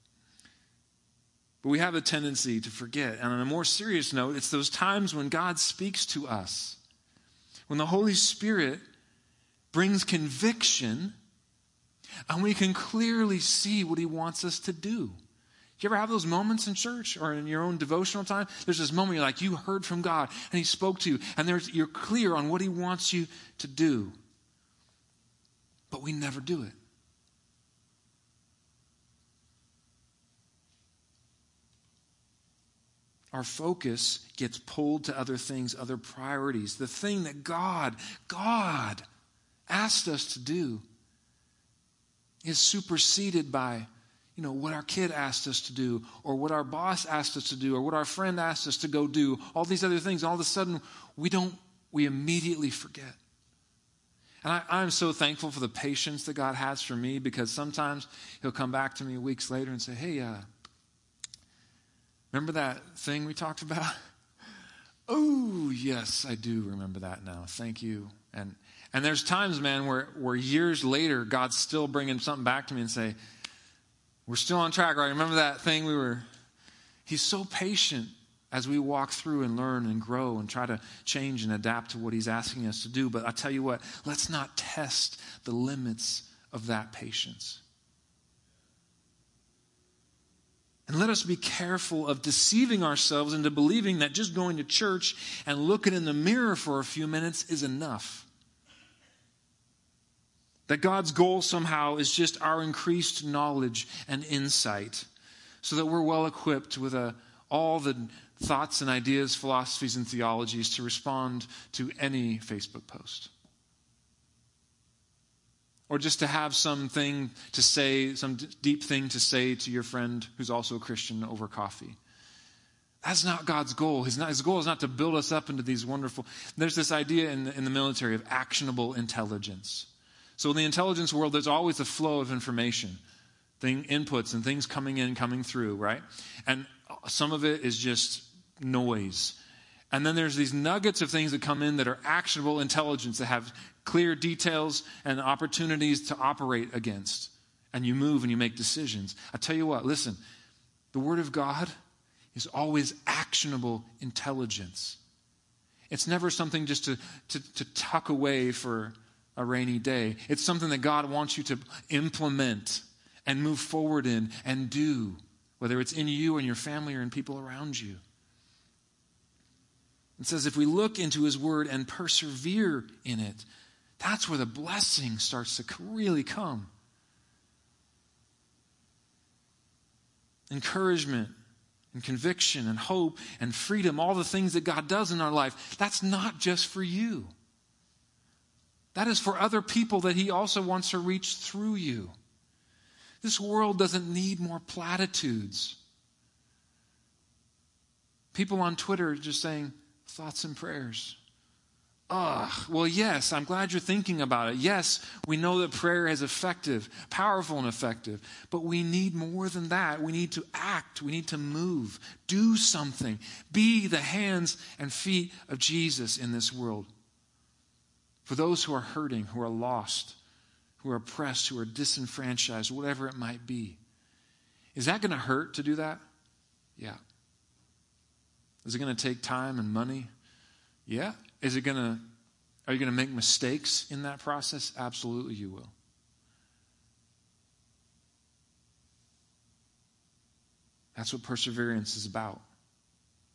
But 1.61 1.69
we 1.69 1.79
have 1.79 1.95
a 1.95 2.01
tendency 2.01 2.61
to 2.61 2.69
forget. 2.69 3.17
And 3.21 3.33
on 3.33 3.41
a 3.41 3.45
more 3.45 3.65
serious 3.65 4.13
note, 4.13 4.37
it's 4.37 4.51
those 4.51 4.69
times 4.69 5.13
when 5.13 5.27
God 5.27 5.59
speaks 5.59 6.05
to 6.07 6.27
us, 6.27 6.77
when 7.67 7.77
the 7.77 7.87
Holy 7.87 8.13
Spirit 8.13 8.79
brings 9.73 10.05
conviction 10.05 11.13
and 12.29 12.43
we 12.43 12.53
can 12.53 12.73
clearly 12.73 13.39
see 13.39 13.83
what 13.83 13.99
he 13.99 14.05
wants 14.05 14.43
us 14.43 14.59
to 14.59 14.73
do. 14.73 15.11
Do 15.79 15.85
you 15.85 15.89
ever 15.89 15.97
have 15.97 16.09
those 16.09 16.25
moments 16.25 16.67
in 16.67 16.73
church 16.73 17.17
or 17.21 17.33
in 17.33 17.45
your 17.45 17.61
own 17.61 17.77
devotional 17.77 18.23
time? 18.23 18.47
There's 18.65 18.79
this 18.79 18.91
moment 18.91 19.17
you're 19.17 19.25
like, 19.25 19.41
you 19.41 19.55
heard 19.55 19.85
from 19.85 20.01
God 20.01 20.29
and 20.51 20.57
He 20.57 20.63
spoke 20.63 20.99
to 20.99 21.11
you, 21.11 21.19
and 21.37 21.47
there's, 21.47 21.69
you're 21.71 21.85
clear 21.85 22.35
on 22.35 22.49
what 22.49 22.61
He 22.61 22.69
wants 22.69 23.13
you 23.13 23.27
to 23.59 23.67
do. 23.67 24.11
But 25.91 26.01
we 26.01 26.13
never 26.13 26.39
do 26.41 26.63
it. 26.63 26.71
Our 33.31 33.43
focus 33.43 34.25
gets 34.35 34.57
pulled 34.57 35.03
to 35.05 35.19
other 35.19 35.37
things, 35.37 35.75
other 35.77 35.97
priorities. 35.97 36.77
The 36.77 36.87
thing 36.87 37.25
that 37.25 37.43
God, 37.43 37.95
God 38.27 39.03
asked 39.69 40.07
us 40.07 40.33
to 40.33 40.39
do 40.39 40.81
is 42.47 42.57
superseded 42.59 43.51
by 43.51 43.85
you 44.35 44.43
know 44.43 44.51
what 44.51 44.73
our 44.73 44.83
kid 44.83 45.11
asked 45.11 45.47
us 45.47 45.61
to 45.61 45.73
do 45.73 46.03
or 46.23 46.35
what 46.35 46.51
our 46.51 46.63
boss 46.63 47.05
asked 47.05 47.35
us 47.37 47.49
to 47.49 47.55
do 47.55 47.75
or 47.75 47.81
what 47.81 47.95
our 47.95 48.05
friend 48.05 48.39
asked 48.39 48.67
us 48.67 48.77
to 48.77 48.87
go 48.87 49.07
do 49.07 49.39
all 49.55 49.65
these 49.65 49.83
other 49.83 49.99
things. 49.99 50.23
All 50.23 50.35
of 50.35 50.39
a 50.39 50.45
sudden 50.45 50.79
we 51.15 51.29
don't 51.29 51.55
we 51.91 52.05
immediately 52.05 52.69
forget. 52.69 53.15
And 54.43 54.61
I, 54.69 54.83
am 54.83 54.91
so 54.91 55.11
thankful 55.11 55.49
for 55.49 55.59
the 55.59 55.67
patience 55.67 56.25
that 56.25 56.33
god 56.33 56.53
has 56.53 56.81
for 56.81 56.95
me 56.95 57.17
because 57.17 57.49
sometimes 57.49 58.07
he'll 58.41 58.51
come 58.51 58.71
back 58.71 58.93
to 58.95 59.03
me 59.03 59.17
weeks 59.17 59.49
later 59.49 59.71
and 59.71 59.81
say 59.81 59.93
hey 59.93 60.19
uh, 60.19 60.35
remember 62.31 62.51
that 62.53 62.81
thing 62.97 63.25
we 63.25 63.33
talked 63.33 63.61
about? 63.61 63.85
Oh 65.09 65.71
yes 65.73 66.25
i 66.29 66.35
do 66.35 66.63
remember 66.63 66.99
that 66.99 67.23
now. 67.23 67.45
Thank 67.47 67.81
you. 67.81 68.09
And 68.33 68.55
and 68.93 69.03
there's 69.03 69.23
times, 69.23 69.59
man, 69.59 69.85
where, 69.85 70.07
where 70.17 70.35
years 70.35 70.83
later, 70.83 71.25
God's 71.25 71.57
still 71.57 71.87
bringing 71.87 72.19
something 72.19 72.43
back 72.43 72.67
to 72.67 72.73
me 72.73 72.81
and 72.81 72.89
say, 72.89 73.15
we're 74.25 74.35
still 74.35 74.57
on 74.57 74.71
track, 74.71 74.97
right? 74.97 75.07
Remember 75.07 75.35
that 75.35 75.61
thing 75.61 75.85
we 75.85 75.95
were. 75.95 76.21
He's 77.05 77.21
so 77.21 77.45
patient 77.45 78.07
as 78.51 78.67
we 78.67 78.79
walk 78.79 79.11
through 79.11 79.43
and 79.43 79.57
learn 79.57 79.85
and 79.85 80.01
grow 80.01 80.39
and 80.39 80.49
try 80.49 80.65
to 80.65 80.79
change 81.05 81.43
and 81.43 81.51
adapt 81.51 81.91
to 81.91 81.97
what 81.97 82.13
He's 82.13 82.27
asking 82.27 82.65
us 82.65 82.83
to 82.83 82.89
do. 82.89 83.09
But 83.09 83.25
I 83.25 83.31
tell 83.31 83.51
you 83.51 83.63
what, 83.63 83.81
let's 84.05 84.29
not 84.29 84.55
test 84.57 85.19
the 85.43 85.51
limits 85.51 86.23
of 86.53 86.67
that 86.67 86.91
patience. 86.91 87.59
And 90.87 90.97
let 90.97 91.09
us 91.09 91.23
be 91.23 91.35
careful 91.35 92.07
of 92.07 92.21
deceiving 92.21 92.83
ourselves 92.83 93.33
into 93.33 93.51
believing 93.51 93.99
that 93.99 94.13
just 94.13 94.33
going 94.33 94.57
to 94.57 94.63
church 94.63 95.15
and 95.45 95.67
looking 95.67 95.93
in 95.93 96.05
the 96.05 96.13
mirror 96.13 96.55
for 96.55 96.79
a 96.79 96.85
few 96.85 97.07
minutes 97.07 97.49
is 97.49 97.63
enough. 97.63 98.26
That 100.67 100.81
God's 100.81 101.11
goal 101.11 101.41
somehow 101.41 101.95
is 101.95 102.11
just 102.11 102.41
our 102.41 102.61
increased 102.61 103.25
knowledge 103.25 103.87
and 104.07 104.25
insight 104.25 105.05
so 105.61 105.77
that 105.77 105.85
we're 105.85 106.01
well 106.01 106.25
equipped 106.25 106.77
with 106.77 106.93
a, 106.93 107.15
all 107.49 107.79
the 107.79 107.95
thoughts 108.41 108.81
and 108.81 108.89
ideas, 108.89 109.35
philosophies, 109.35 109.95
and 109.95 110.07
theologies 110.07 110.75
to 110.75 110.83
respond 110.83 111.47
to 111.73 111.91
any 111.99 112.37
Facebook 112.37 112.85
post. 112.87 113.29
Or 115.89 115.97
just 115.97 116.19
to 116.19 116.27
have 116.27 116.53
something 116.53 117.29
to 117.53 117.63
say, 117.63 118.13
some 118.15 118.37
deep 118.61 118.83
thing 118.83 119.07
to 119.09 119.19
say 119.19 119.55
to 119.55 119.71
your 119.71 119.83
friend 119.83 120.25
who's 120.37 120.49
also 120.49 120.75
a 120.75 120.79
Christian 120.79 121.23
over 121.23 121.47
coffee. 121.47 121.95
That's 123.03 123.23
not 123.23 123.45
God's 123.45 123.73
goal. 123.73 124.03
His, 124.03 124.17
not, 124.17 124.27
his, 124.27 124.41
goal 124.41 124.59
is 124.59 124.65
not 124.65 124.81
to 124.81 124.87
build 124.89 125.15
us 125.15 125.31
up 125.31 125.49
into 125.49 125.63
these 125.63 125.85
wonderful. 125.85 126.25
There's 126.57 126.75
this 126.75 126.91
idea 126.91 127.31
in 127.31 127.45
the, 127.45 127.57
in 127.57 127.63
the 127.63 127.69
military 127.69 128.15
of 128.15 128.23
actionable 128.29 128.95
intelligence. 128.95 129.85
So 130.37 130.51
in 130.51 130.55
the 130.55 130.65
intelligence 130.65 131.11
world, 131.11 131.33
there's 131.33 131.47
always 131.47 131.79
a 131.79 131.85
flow 131.85 132.19
of 132.19 132.31
information, 132.31 132.97
thing, 133.59 133.83
inputs 133.85 134.33
and 134.33 134.43
things 134.43 134.67
coming 134.67 134.99
in, 134.99 135.15
coming 135.15 135.43
through, 135.43 135.75
right? 135.75 136.01
And 136.45 136.65
some 137.07 137.31
of 137.33 137.43
it 137.43 137.61
is 137.61 137.77
just 137.77 138.23
noise. 138.61 139.33
And 139.91 140.05
then 140.05 140.15
there's 140.15 140.35
these 140.35 140.53
nuggets 140.53 141.01
of 141.01 141.09
things 141.09 141.31
that 141.31 141.41
come 141.41 141.63
in 141.63 141.77
that 141.77 141.87
are 141.87 141.97
actionable 142.05 142.59
intelligence 142.59 143.17
that 143.17 143.25
have 143.25 143.51
clear 143.83 144.15
details 144.15 144.83
and 145.03 145.19
opportunities 145.19 146.09
to 146.09 146.17
operate 146.17 146.69
against. 146.73 147.29
And 147.73 147.85
you 147.85 147.95
move 147.95 148.23
and 148.23 148.29
you 148.29 148.37
make 148.37 148.55
decisions. 148.55 149.15
I 149.33 149.37
tell 149.37 149.55
you 149.55 149.65
what, 149.65 149.85
listen, 149.85 150.17
the 150.91 150.99
Word 150.99 151.19
of 151.19 151.31
God 151.31 151.69
is 152.35 152.45
always 152.47 152.93
actionable 153.07 153.83
intelligence. 154.01 154.97
It's 155.89 156.05
never 156.05 156.29
something 156.29 156.67
just 156.67 156.85
to, 156.85 156.97
to, 157.29 157.53
to 157.53 157.73
tuck 157.73 158.09
away 158.09 158.51
for 158.51 158.93
a 159.37 159.45
rainy 159.45 159.79
day. 159.79 160.17
It's 160.27 160.43
something 160.43 160.69
that 160.69 160.79
God 160.79 161.09
wants 161.09 161.37
you 161.37 161.43
to 161.45 161.59
implement 161.89 162.81
and 163.25 163.41
move 163.41 163.59
forward 163.59 164.05
in 164.05 164.31
and 164.43 164.69
do, 164.69 165.15
whether 165.59 165.79
it's 165.79 165.93
in 165.93 166.07
you 166.07 166.37
and 166.37 166.45
your 166.45 166.55
family 166.55 166.95
or 166.95 167.01
in 167.01 167.11
people 167.11 167.39
around 167.39 167.79
you. 167.79 167.95
It 170.19 170.25
says 170.25 170.47
if 170.47 170.57
we 170.57 170.65
look 170.65 170.97
into 170.97 171.23
his 171.23 171.37
word 171.37 171.67
and 171.67 171.87
persevere 171.87 172.83
in 173.05 173.19
it, 173.19 173.45
that's 173.99 174.27
where 174.27 174.39
the 174.39 174.47
blessing 174.47 175.19
starts 175.19 175.57
to 175.57 175.65
really 175.79 176.23
come. 176.23 176.67
Encouragement 180.49 181.29
and 181.93 182.03
conviction 182.03 182.67
and 182.67 182.79
hope 182.79 183.19
and 183.39 183.53
freedom, 183.53 183.99
all 183.99 184.15
the 184.15 184.23
things 184.23 184.53
that 184.53 184.63
God 184.63 184.87
does 184.87 185.11
in 185.11 185.21
our 185.21 185.31
life, 185.31 185.75
that's 185.77 186.01
not 186.01 186.39
just 186.39 186.67
for 186.67 186.81
you. 186.81 187.27
That 188.97 189.07
is 189.07 189.19
for 189.19 189.37
other 189.37 189.61
people 189.61 190.01
that 190.01 190.15
He 190.15 190.31
also 190.31 190.59
wants 190.59 190.89
to 190.89 190.97
reach 190.97 191.35
through 191.35 191.75
you. 191.75 192.09
This 193.21 193.39
world 193.39 193.77
doesn't 193.77 194.11
need 194.11 194.39
more 194.39 194.59
platitudes. 194.59 195.75
People 198.33 198.59
on 198.59 198.75
Twitter 198.75 199.13
just 199.13 199.39
saying, 199.39 199.71
thoughts 200.07 200.45
and 200.45 200.57
prayers. 200.57 201.15
Ugh. 202.09 202.51
Well, 202.69 202.87
yes, 202.87 203.33
I'm 203.33 203.43
glad 203.43 203.71
you're 203.71 203.79
thinking 203.79 204.19
about 204.19 204.53
it. 204.53 204.55
Yes, 204.55 205.05
we 205.27 205.37
know 205.37 205.59
that 205.59 205.73
prayer 205.73 206.07
is 206.07 206.23
effective, 206.23 206.89
powerful 207.11 207.59
and 207.59 207.67
effective, 207.67 208.19
but 208.49 208.63
we 208.63 208.81
need 208.81 209.13
more 209.13 209.47
than 209.47 209.69
that. 209.69 210.01
We 210.01 210.11
need 210.11 210.31
to 210.31 210.45
act. 210.55 211.03
We 211.03 211.11
need 211.11 211.27
to 211.27 211.37
move, 211.37 211.99
do 212.25 212.57
something, 212.57 213.19
be 213.51 213.85
the 213.85 213.97
hands 213.97 214.57
and 214.79 214.91
feet 214.91 215.33
of 215.49 215.59
Jesus 215.59 216.17
in 216.17 216.31
this 216.31 216.51
world. 216.51 216.87
For 218.27 218.35
those 218.35 218.61
who 218.61 218.73
are 218.73 218.81
hurting, 218.81 219.23
who 219.23 219.41
are 219.41 219.47
lost, 219.47 220.13
who 220.79 220.91
are 220.91 220.97
oppressed, 220.97 221.47
who 221.47 221.57
are 221.59 221.63
disenfranchised, 221.65 222.69
whatever 222.69 223.07
it 223.07 223.15
might 223.15 223.47
be. 223.47 223.77
Is 224.75 224.87
that 224.87 225.01
going 225.01 225.11
to 225.11 225.17
hurt 225.17 225.53
to 225.53 225.63
do 225.63 225.75
that? 225.75 225.99
Yeah. 226.77 226.95
Is 228.65 228.75
it 228.75 228.79
going 228.79 228.93
to 228.93 229.01
take 229.01 229.21
time 229.21 229.59
and 229.59 229.71
money? 229.71 230.07
Yeah. 230.85 231.13
Is 231.41 231.55
it 231.55 231.61
going 231.61 231.77
to, 231.77 231.97
are 232.67 232.73
you 232.73 232.79
going 232.79 232.91
to 232.91 232.95
make 232.95 233.09
mistakes 233.09 233.89
in 233.91 234.03
that 234.03 234.19
process? 234.19 234.73
Absolutely, 234.77 235.35
you 235.35 235.49
will. 235.49 235.69
That's 240.97 241.13
what 241.13 241.23
perseverance 241.23 241.95
is 241.95 242.05
about. 242.05 242.41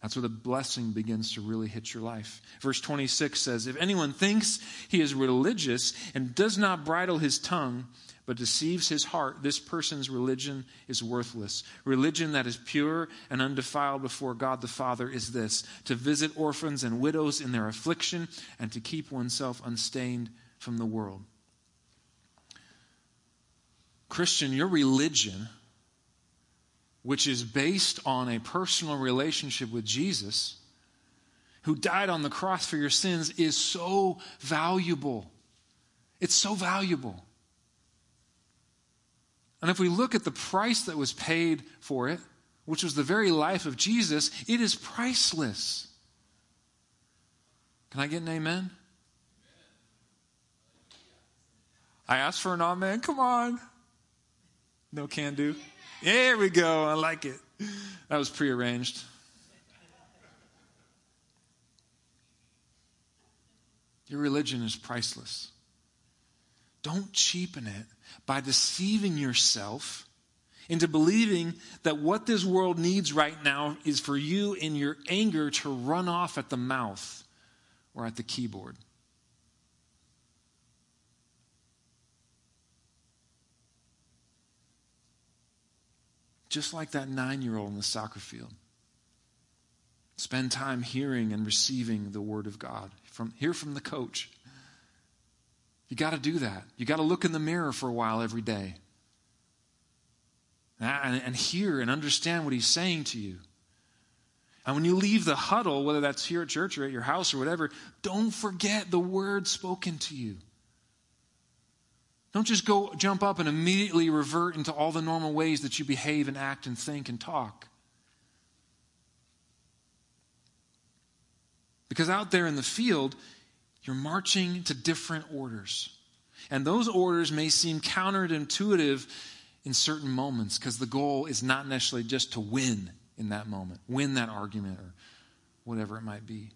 That's 0.02 0.16
where 0.16 0.22
the 0.22 0.28
blessing 0.28 0.90
begins 0.90 1.34
to 1.34 1.40
really 1.40 1.68
hit 1.68 1.94
your 1.94 2.02
life. 2.02 2.42
Verse 2.60 2.80
26 2.80 3.40
says, 3.40 3.68
If 3.68 3.76
anyone 3.76 4.12
thinks 4.12 4.58
he 4.88 5.00
is 5.00 5.14
religious 5.14 5.94
and 6.12 6.34
does 6.34 6.58
not 6.58 6.84
bridle 6.84 7.18
his 7.18 7.38
tongue, 7.38 7.86
but 8.26 8.36
deceives 8.36 8.88
his 8.88 9.04
heart, 9.04 9.42
this 9.42 9.60
person's 9.60 10.10
religion 10.10 10.64
is 10.88 11.04
worthless. 11.04 11.62
Religion 11.84 12.32
that 12.32 12.48
is 12.48 12.56
pure 12.56 13.08
and 13.30 13.40
undefiled 13.40 14.02
before 14.02 14.34
God 14.34 14.60
the 14.60 14.68
Father 14.68 15.08
is 15.08 15.32
this 15.32 15.62
to 15.84 15.94
visit 15.94 16.32
orphans 16.36 16.82
and 16.82 17.00
widows 17.00 17.40
in 17.40 17.52
their 17.52 17.68
affliction 17.68 18.28
and 18.58 18.72
to 18.72 18.80
keep 18.80 19.12
oneself 19.12 19.62
unstained 19.64 20.30
from 20.58 20.78
the 20.78 20.84
world. 20.84 21.22
Christian, 24.08 24.52
your 24.52 24.68
religion, 24.68 25.48
which 27.02 27.26
is 27.26 27.42
based 27.42 28.00
on 28.06 28.28
a 28.28 28.38
personal 28.38 28.96
relationship 28.96 29.70
with 29.70 29.84
Jesus, 29.84 30.56
who 31.62 31.74
died 31.74 32.08
on 32.08 32.22
the 32.22 32.30
cross 32.30 32.66
for 32.66 32.76
your 32.76 32.90
sins, 32.90 33.30
is 33.38 33.56
so 33.56 34.18
valuable. 34.40 35.30
It's 36.20 36.34
so 36.34 36.54
valuable. 36.54 37.24
And 39.60 39.70
if 39.70 39.78
we 39.78 39.88
look 39.88 40.14
at 40.14 40.24
the 40.24 40.32
price 40.32 40.82
that 40.82 40.96
was 40.96 41.12
paid 41.12 41.62
for 41.80 42.08
it, 42.08 42.18
which 42.64 42.82
was 42.82 42.94
the 42.94 43.02
very 43.02 43.30
life 43.30 43.66
of 43.66 43.76
Jesus, 43.76 44.30
it 44.48 44.60
is 44.60 44.74
priceless. 44.74 45.88
Can 47.90 48.00
I 48.00 48.06
get 48.06 48.22
an 48.22 48.28
amen? 48.28 48.70
I 52.08 52.18
asked 52.18 52.40
for 52.40 52.54
an 52.54 52.62
amen. 52.62 53.00
Come 53.00 53.20
on. 53.20 53.60
No 54.92 55.06
can 55.06 55.34
do. 55.34 55.54
There 56.02 56.36
we 56.36 56.50
go. 56.50 56.84
I 56.84 56.94
like 56.94 57.24
it. 57.24 57.38
That 58.08 58.16
was 58.16 58.28
prearranged. 58.28 59.00
Your 64.08 64.20
religion 64.20 64.62
is 64.62 64.74
priceless. 64.76 65.52
Don't 66.82 67.12
cheapen 67.12 67.66
it 67.66 67.86
by 68.26 68.40
deceiving 68.40 69.16
yourself 69.16 70.06
into 70.68 70.88
believing 70.88 71.54
that 71.84 71.98
what 71.98 72.26
this 72.26 72.44
world 72.44 72.78
needs 72.78 73.12
right 73.12 73.42
now 73.44 73.76
is 73.84 74.00
for 74.00 74.16
you 74.16 74.54
in 74.54 74.74
your 74.74 74.96
anger 75.08 75.50
to 75.50 75.72
run 75.72 76.08
off 76.08 76.36
at 76.36 76.50
the 76.50 76.56
mouth 76.56 77.24
or 77.94 78.06
at 78.06 78.16
the 78.16 78.22
keyboard. 78.22 78.76
Just 86.52 86.74
like 86.74 86.90
that 86.90 87.08
nine 87.08 87.40
year 87.40 87.56
old 87.56 87.70
in 87.70 87.76
the 87.76 87.82
soccer 87.82 88.20
field. 88.20 88.52
Spend 90.18 90.52
time 90.52 90.82
hearing 90.82 91.32
and 91.32 91.46
receiving 91.46 92.10
the 92.10 92.20
Word 92.20 92.46
of 92.46 92.58
God. 92.58 92.90
From, 93.04 93.32
hear 93.38 93.54
from 93.54 93.72
the 93.72 93.80
coach. 93.80 94.30
You 95.88 95.96
got 95.96 96.10
to 96.10 96.18
do 96.18 96.40
that. 96.40 96.64
You 96.76 96.84
got 96.84 96.96
to 96.96 97.02
look 97.02 97.24
in 97.24 97.32
the 97.32 97.38
mirror 97.38 97.72
for 97.72 97.88
a 97.88 97.92
while 97.92 98.20
every 98.20 98.42
day 98.42 98.74
ah, 100.82 101.00
and, 101.04 101.22
and 101.24 101.34
hear 101.34 101.80
and 101.80 101.90
understand 101.90 102.44
what 102.44 102.52
he's 102.52 102.66
saying 102.66 103.04
to 103.04 103.18
you. 103.18 103.38
And 104.66 104.76
when 104.76 104.84
you 104.84 104.94
leave 104.94 105.24
the 105.24 105.34
huddle, 105.34 105.84
whether 105.84 106.02
that's 106.02 106.26
here 106.26 106.42
at 106.42 106.48
church 106.48 106.76
or 106.76 106.84
at 106.84 106.92
your 106.92 107.00
house 107.00 107.32
or 107.32 107.38
whatever, 107.38 107.70
don't 108.02 108.30
forget 108.30 108.90
the 108.90 108.98
word 108.98 109.48
spoken 109.48 109.96
to 109.98 110.14
you. 110.14 110.36
Don't 112.32 112.46
just 112.46 112.64
go 112.64 112.92
jump 112.96 113.22
up 113.22 113.38
and 113.38 113.48
immediately 113.48 114.08
revert 114.08 114.56
into 114.56 114.72
all 114.72 114.90
the 114.90 115.02
normal 115.02 115.32
ways 115.32 115.60
that 115.62 115.78
you 115.78 115.84
behave 115.84 116.28
and 116.28 116.38
act 116.38 116.66
and 116.66 116.78
think 116.78 117.08
and 117.08 117.20
talk. 117.20 117.68
Because 121.88 122.08
out 122.08 122.30
there 122.30 122.46
in 122.46 122.56
the 122.56 122.62
field, 122.62 123.14
you're 123.82 123.94
marching 123.94 124.62
to 124.64 124.74
different 124.74 125.26
orders. 125.34 125.90
And 126.50 126.66
those 126.66 126.88
orders 126.88 127.30
may 127.30 127.50
seem 127.50 127.80
counterintuitive 127.80 129.06
in 129.64 129.74
certain 129.74 130.08
moments 130.08 130.58
because 130.58 130.78
the 130.78 130.86
goal 130.86 131.26
is 131.26 131.42
not 131.42 131.68
necessarily 131.68 132.08
just 132.08 132.32
to 132.32 132.40
win 132.40 132.90
in 133.18 133.28
that 133.28 133.46
moment, 133.46 133.80
win 133.88 134.14
that 134.14 134.28
argument 134.28 134.78
or 134.78 134.94
whatever 135.64 135.98
it 135.98 136.02
might 136.02 136.26
be. 136.26 136.48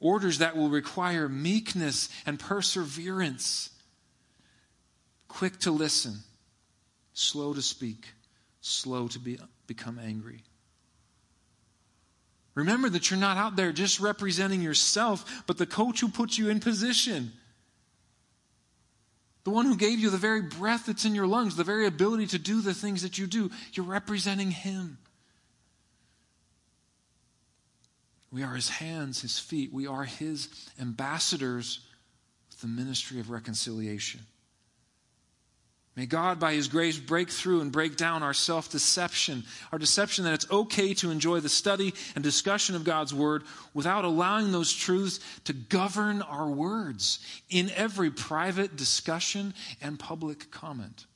Orders 0.00 0.38
that 0.38 0.56
will 0.56 0.70
require 0.70 1.28
meekness 1.28 2.08
and 2.24 2.38
perseverance, 2.38 3.70
quick 5.28 5.58
to 5.60 5.70
listen, 5.70 6.18
slow 7.12 7.54
to 7.54 7.62
speak, 7.62 8.06
slow 8.60 9.06
to 9.08 9.18
be, 9.18 9.38
become 9.66 9.98
angry. 9.98 10.42
Remember 12.54 12.88
that 12.88 13.08
you're 13.08 13.20
not 13.20 13.36
out 13.36 13.54
there 13.54 13.70
just 13.70 14.00
representing 14.00 14.60
yourself, 14.60 15.44
but 15.46 15.58
the 15.58 15.66
coach 15.66 16.00
who 16.00 16.08
puts 16.08 16.36
you 16.36 16.48
in 16.48 16.58
position. 16.58 17.30
the 19.44 19.50
one 19.54 19.64
who 19.64 19.76
gave 19.76 19.98
you 19.98 20.10
the 20.10 20.18
very 20.18 20.42
breath 20.42 20.86
that's 20.86 21.06
in 21.06 21.14
your 21.14 21.26
lungs, 21.26 21.56
the 21.56 21.64
very 21.64 21.86
ability 21.86 22.26
to 22.26 22.38
do 22.38 22.60
the 22.60 22.74
things 22.74 23.00
that 23.00 23.16
you 23.16 23.26
do. 23.26 23.50
You're 23.72 23.86
representing 23.86 24.50
Him. 24.50 24.98
We 28.30 28.42
are 28.42 28.54
His 28.54 28.68
hands, 28.68 29.22
His 29.22 29.38
feet. 29.38 29.72
We 29.72 29.86
are 29.86 30.04
His 30.04 30.48
ambassadors 30.78 31.80
with 32.50 32.60
the 32.60 32.66
ministry 32.66 33.20
of 33.20 33.30
reconciliation. 33.30 34.20
May 35.98 36.06
God, 36.06 36.38
by 36.38 36.52
His 36.52 36.68
grace, 36.68 36.96
break 36.96 37.28
through 37.28 37.60
and 37.60 37.72
break 37.72 37.96
down 37.96 38.22
our 38.22 38.32
self 38.32 38.70
deception, 38.70 39.42
our 39.72 39.80
deception 39.80 40.22
that 40.26 40.34
it's 40.34 40.48
okay 40.48 40.94
to 40.94 41.10
enjoy 41.10 41.40
the 41.40 41.48
study 41.48 41.92
and 42.14 42.22
discussion 42.22 42.76
of 42.76 42.84
God's 42.84 43.12
Word 43.12 43.42
without 43.74 44.04
allowing 44.04 44.52
those 44.52 44.72
truths 44.72 45.18
to 45.46 45.52
govern 45.52 46.22
our 46.22 46.48
words 46.48 47.18
in 47.50 47.72
every 47.74 48.12
private 48.12 48.76
discussion 48.76 49.54
and 49.82 49.98
public 49.98 50.52
comment. 50.52 51.06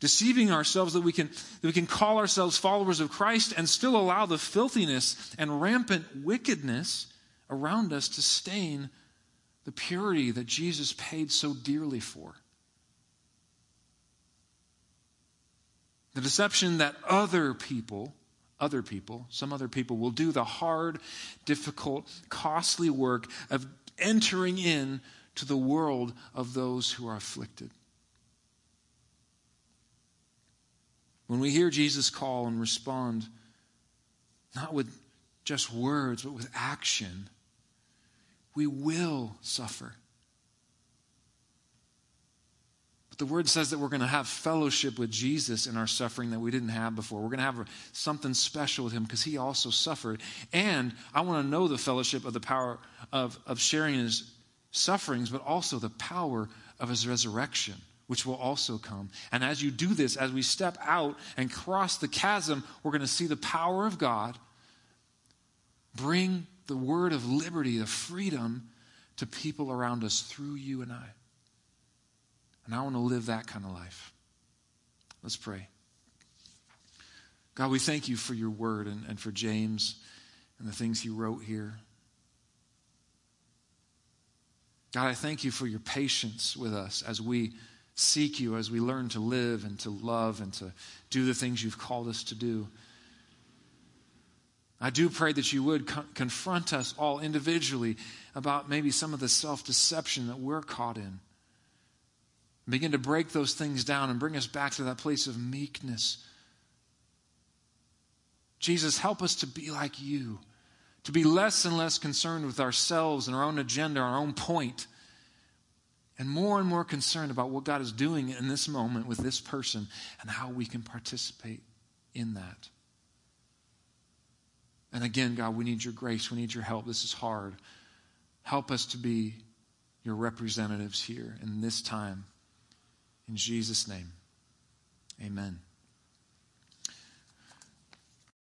Deceiving 0.00 0.52
ourselves 0.52 0.92
that 0.92 1.00
we, 1.00 1.12
can, 1.12 1.28
that 1.28 1.66
we 1.66 1.72
can 1.72 1.86
call 1.86 2.18
ourselves 2.18 2.58
followers 2.58 3.00
of 3.00 3.08
Christ 3.08 3.54
and 3.56 3.66
still 3.66 3.96
allow 3.96 4.26
the 4.26 4.36
filthiness 4.36 5.34
and 5.38 5.62
rampant 5.62 6.04
wickedness 6.22 7.06
around 7.48 7.94
us 7.94 8.06
to 8.10 8.20
stain 8.20 8.90
the 9.68 9.72
purity 9.72 10.30
that 10.30 10.46
Jesus 10.46 10.94
paid 10.94 11.30
so 11.30 11.52
dearly 11.52 12.00
for. 12.00 12.32
The 16.14 16.22
deception 16.22 16.78
that 16.78 16.96
other 17.06 17.52
people, 17.52 18.14
other 18.58 18.82
people, 18.82 19.26
some 19.28 19.52
other 19.52 19.68
people 19.68 19.98
will 19.98 20.10
do 20.10 20.32
the 20.32 20.42
hard, 20.42 21.00
difficult, 21.44 22.10
costly 22.30 22.88
work 22.88 23.26
of 23.50 23.66
entering 23.98 24.56
in 24.56 25.02
to 25.34 25.44
the 25.44 25.58
world 25.58 26.14
of 26.34 26.54
those 26.54 26.90
who 26.90 27.06
are 27.06 27.16
afflicted. 27.16 27.70
When 31.26 31.40
we 31.40 31.50
hear 31.50 31.68
Jesus 31.68 32.08
call 32.08 32.46
and 32.46 32.58
respond, 32.58 33.26
not 34.56 34.72
with 34.72 34.90
just 35.44 35.70
words, 35.70 36.22
but 36.22 36.32
with 36.32 36.48
action, 36.54 37.28
we 38.58 38.66
will 38.66 39.36
suffer. 39.40 39.92
But 43.08 43.18
the 43.18 43.26
word 43.26 43.48
says 43.48 43.70
that 43.70 43.78
we're 43.78 43.88
going 43.88 44.00
to 44.00 44.06
have 44.08 44.26
fellowship 44.26 44.98
with 44.98 45.12
Jesus 45.12 45.68
in 45.68 45.76
our 45.76 45.86
suffering 45.86 46.32
that 46.32 46.40
we 46.40 46.50
didn't 46.50 46.70
have 46.70 46.96
before. 46.96 47.20
We're 47.20 47.28
going 47.28 47.38
to 47.38 47.44
have 47.44 47.68
something 47.92 48.34
special 48.34 48.82
with 48.84 48.92
him 48.92 49.04
because 49.04 49.22
he 49.22 49.36
also 49.38 49.70
suffered. 49.70 50.22
And 50.52 50.92
I 51.14 51.20
want 51.20 51.44
to 51.44 51.48
know 51.48 51.68
the 51.68 51.78
fellowship 51.78 52.24
of 52.24 52.32
the 52.32 52.40
power 52.40 52.80
of, 53.12 53.38
of 53.46 53.60
sharing 53.60 53.94
his 53.94 54.28
sufferings, 54.72 55.30
but 55.30 55.46
also 55.46 55.78
the 55.78 55.90
power 55.90 56.48
of 56.80 56.88
his 56.88 57.06
resurrection 57.06 57.74
which 58.08 58.26
will 58.26 58.36
also 58.36 58.78
come. 58.78 59.10
And 59.30 59.44
as 59.44 59.62
you 59.62 59.70
do 59.70 59.88
this, 59.88 60.16
as 60.16 60.32
we 60.32 60.42
step 60.42 60.78
out 60.82 61.16
and 61.36 61.52
cross 61.52 61.98
the 61.98 62.08
chasm, 62.08 62.64
we're 62.82 62.90
going 62.90 63.02
to 63.02 63.06
see 63.06 63.26
the 63.26 63.36
power 63.36 63.86
of 63.86 63.98
God 63.98 64.36
bring 65.94 66.46
the 66.68 66.76
word 66.76 67.12
of 67.12 67.28
liberty, 67.28 67.80
of 67.80 67.88
freedom 67.88 68.68
to 69.16 69.26
people 69.26 69.72
around 69.72 70.04
us 70.04 70.20
through 70.22 70.54
you 70.54 70.82
and 70.82 70.92
I. 70.92 71.06
And 72.66 72.74
I 72.74 72.82
want 72.82 72.94
to 72.94 73.00
live 73.00 73.26
that 73.26 73.46
kind 73.46 73.64
of 73.64 73.72
life. 73.72 74.12
Let's 75.22 75.36
pray. 75.36 75.66
God, 77.54 77.70
we 77.70 77.80
thank 77.80 78.08
you 78.08 78.16
for 78.16 78.34
your 78.34 78.50
word 78.50 78.86
and, 78.86 79.04
and 79.08 79.18
for 79.18 79.32
James 79.32 79.96
and 80.58 80.68
the 80.68 80.72
things 80.72 81.00
he 81.00 81.08
wrote 81.08 81.42
here. 81.42 81.74
God, 84.94 85.06
I 85.06 85.14
thank 85.14 85.44
you 85.44 85.50
for 85.50 85.66
your 85.66 85.80
patience 85.80 86.56
with 86.56 86.74
us 86.74 87.02
as 87.02 87.20
we 87.20 87.52
seek 87.94 88.38
you, 88.38 88.56
as 88.56 88.70
we 88.70 88.78
learn 88.78 89.08
to 89.08 89.20
live 89.20 89.64
and 89.64 89.78
to 89.80 89.90
love 89.90 90.40
and 90.40 90.52
to 90.54 90.72
do 91.10 91.24
the 91.24 91.34
things 91.34 91.64
you've 91.64 91.78
called 91.78 92.08
us 92.08 92.22
to 92.24 92.34
do. 92.34 92.68
I 94.80 94.90
do 94.90 95.08
pray 95.08 95.32
that 95.32 95.52
you 95.52 95.62
would 95.64 95.86
co- 95.88 96.04
confront 96.14 96.72
us 96.72 96.94
all 96.96 97.18
individually 97.18 97.96
about 98.34 98.68
maybe 98.68 98.90
some 98.90 99.12
of 99.12 99.20
the 99.20 99.28
self 99.28 99.64
deception 99.64 100.28
that 100.28 100.38
we're 100.38 100.62
caught 100.62 100.96
in. 100.96 101.20
Begin 102.68 102.92
to 102.92 102.98
break 102.98 103.30
those 103.30 103.54
things 103.54 103.82
down 103.82 104.10
and 104.10 104.20
bring 104.20 104.36
us 104.36 104.46
back 104.46 104.72
to 104.72 104.84
that 104.84 104.98
place 104.98 105.26
of 105.26 105.38
meekness. 105.38 106.24
Jesus, 108.58 108.98
help 108.98 109.22
us 109.22 109.36
to 109.36 109.46
be 109.46 109.70
like 109.70 110.00
you, 110.00 110.38
to 111.04 111.12
be 111.12 111.24
less 111.24 111.64
and 111.64 111.76
less 111.76 111.98
concerned 111.98 112.44
with 112.44 112.60
ourselves 112.60 113.26
and 113.26 113.36
our 113.36 113.44
own 113.44 113.58
agenda, 113.58 114.00
our 114.00 114.18
own 114.18 114.34
point, 114.34 114.86
and 116.18 116.28
more 116.28 116.58
and 116.58 116.68
more 116.68 116.84
concerned 116.84 117.30
about 117.30 117.50
what 117.50 117.64
God 117.64 117.80
is 117.80 117.92
doing 117.92 118.30
in 118.30 118.48
this 118.48 118.68
moment 118.68 119.06
with 119.06 119.18
this 119.18 119.40
person 119.40 119.86
and 120.20 120.30
how 120.30 120.50
we 120.50 120.66
can 120.66 120.82
participate 120.82 121.62
in 122.14 122.34
that. 122.34 122.68
And 124.92 125.04
again, 125.04 125.34
God, 125.34 125.56
we 125.56 125.64
need 125.64 125.84
your 125.84 125.92
grace. 125.92 126.30
We 126.30 126.38
need 126.38 126.54
your 126.54 126.64
help. 126.64 126.86
This 126.86 127.04
is 127.04 127.12
hard. 127.12 127.56
Help 128.42 128.70
us 128.70 128.86
to 128.86 128.96
be 128.96 129.34
your 130.02 130.14
representatives 130.14 131.02
here 131.02 131.36
in 131.42 131.60
this 131.60 131.82
time. 131.82 132.24
In 133.28 133.36
Jesus' 133.36 133.86
name, 133.86 134.12
amen. 135.22 135.60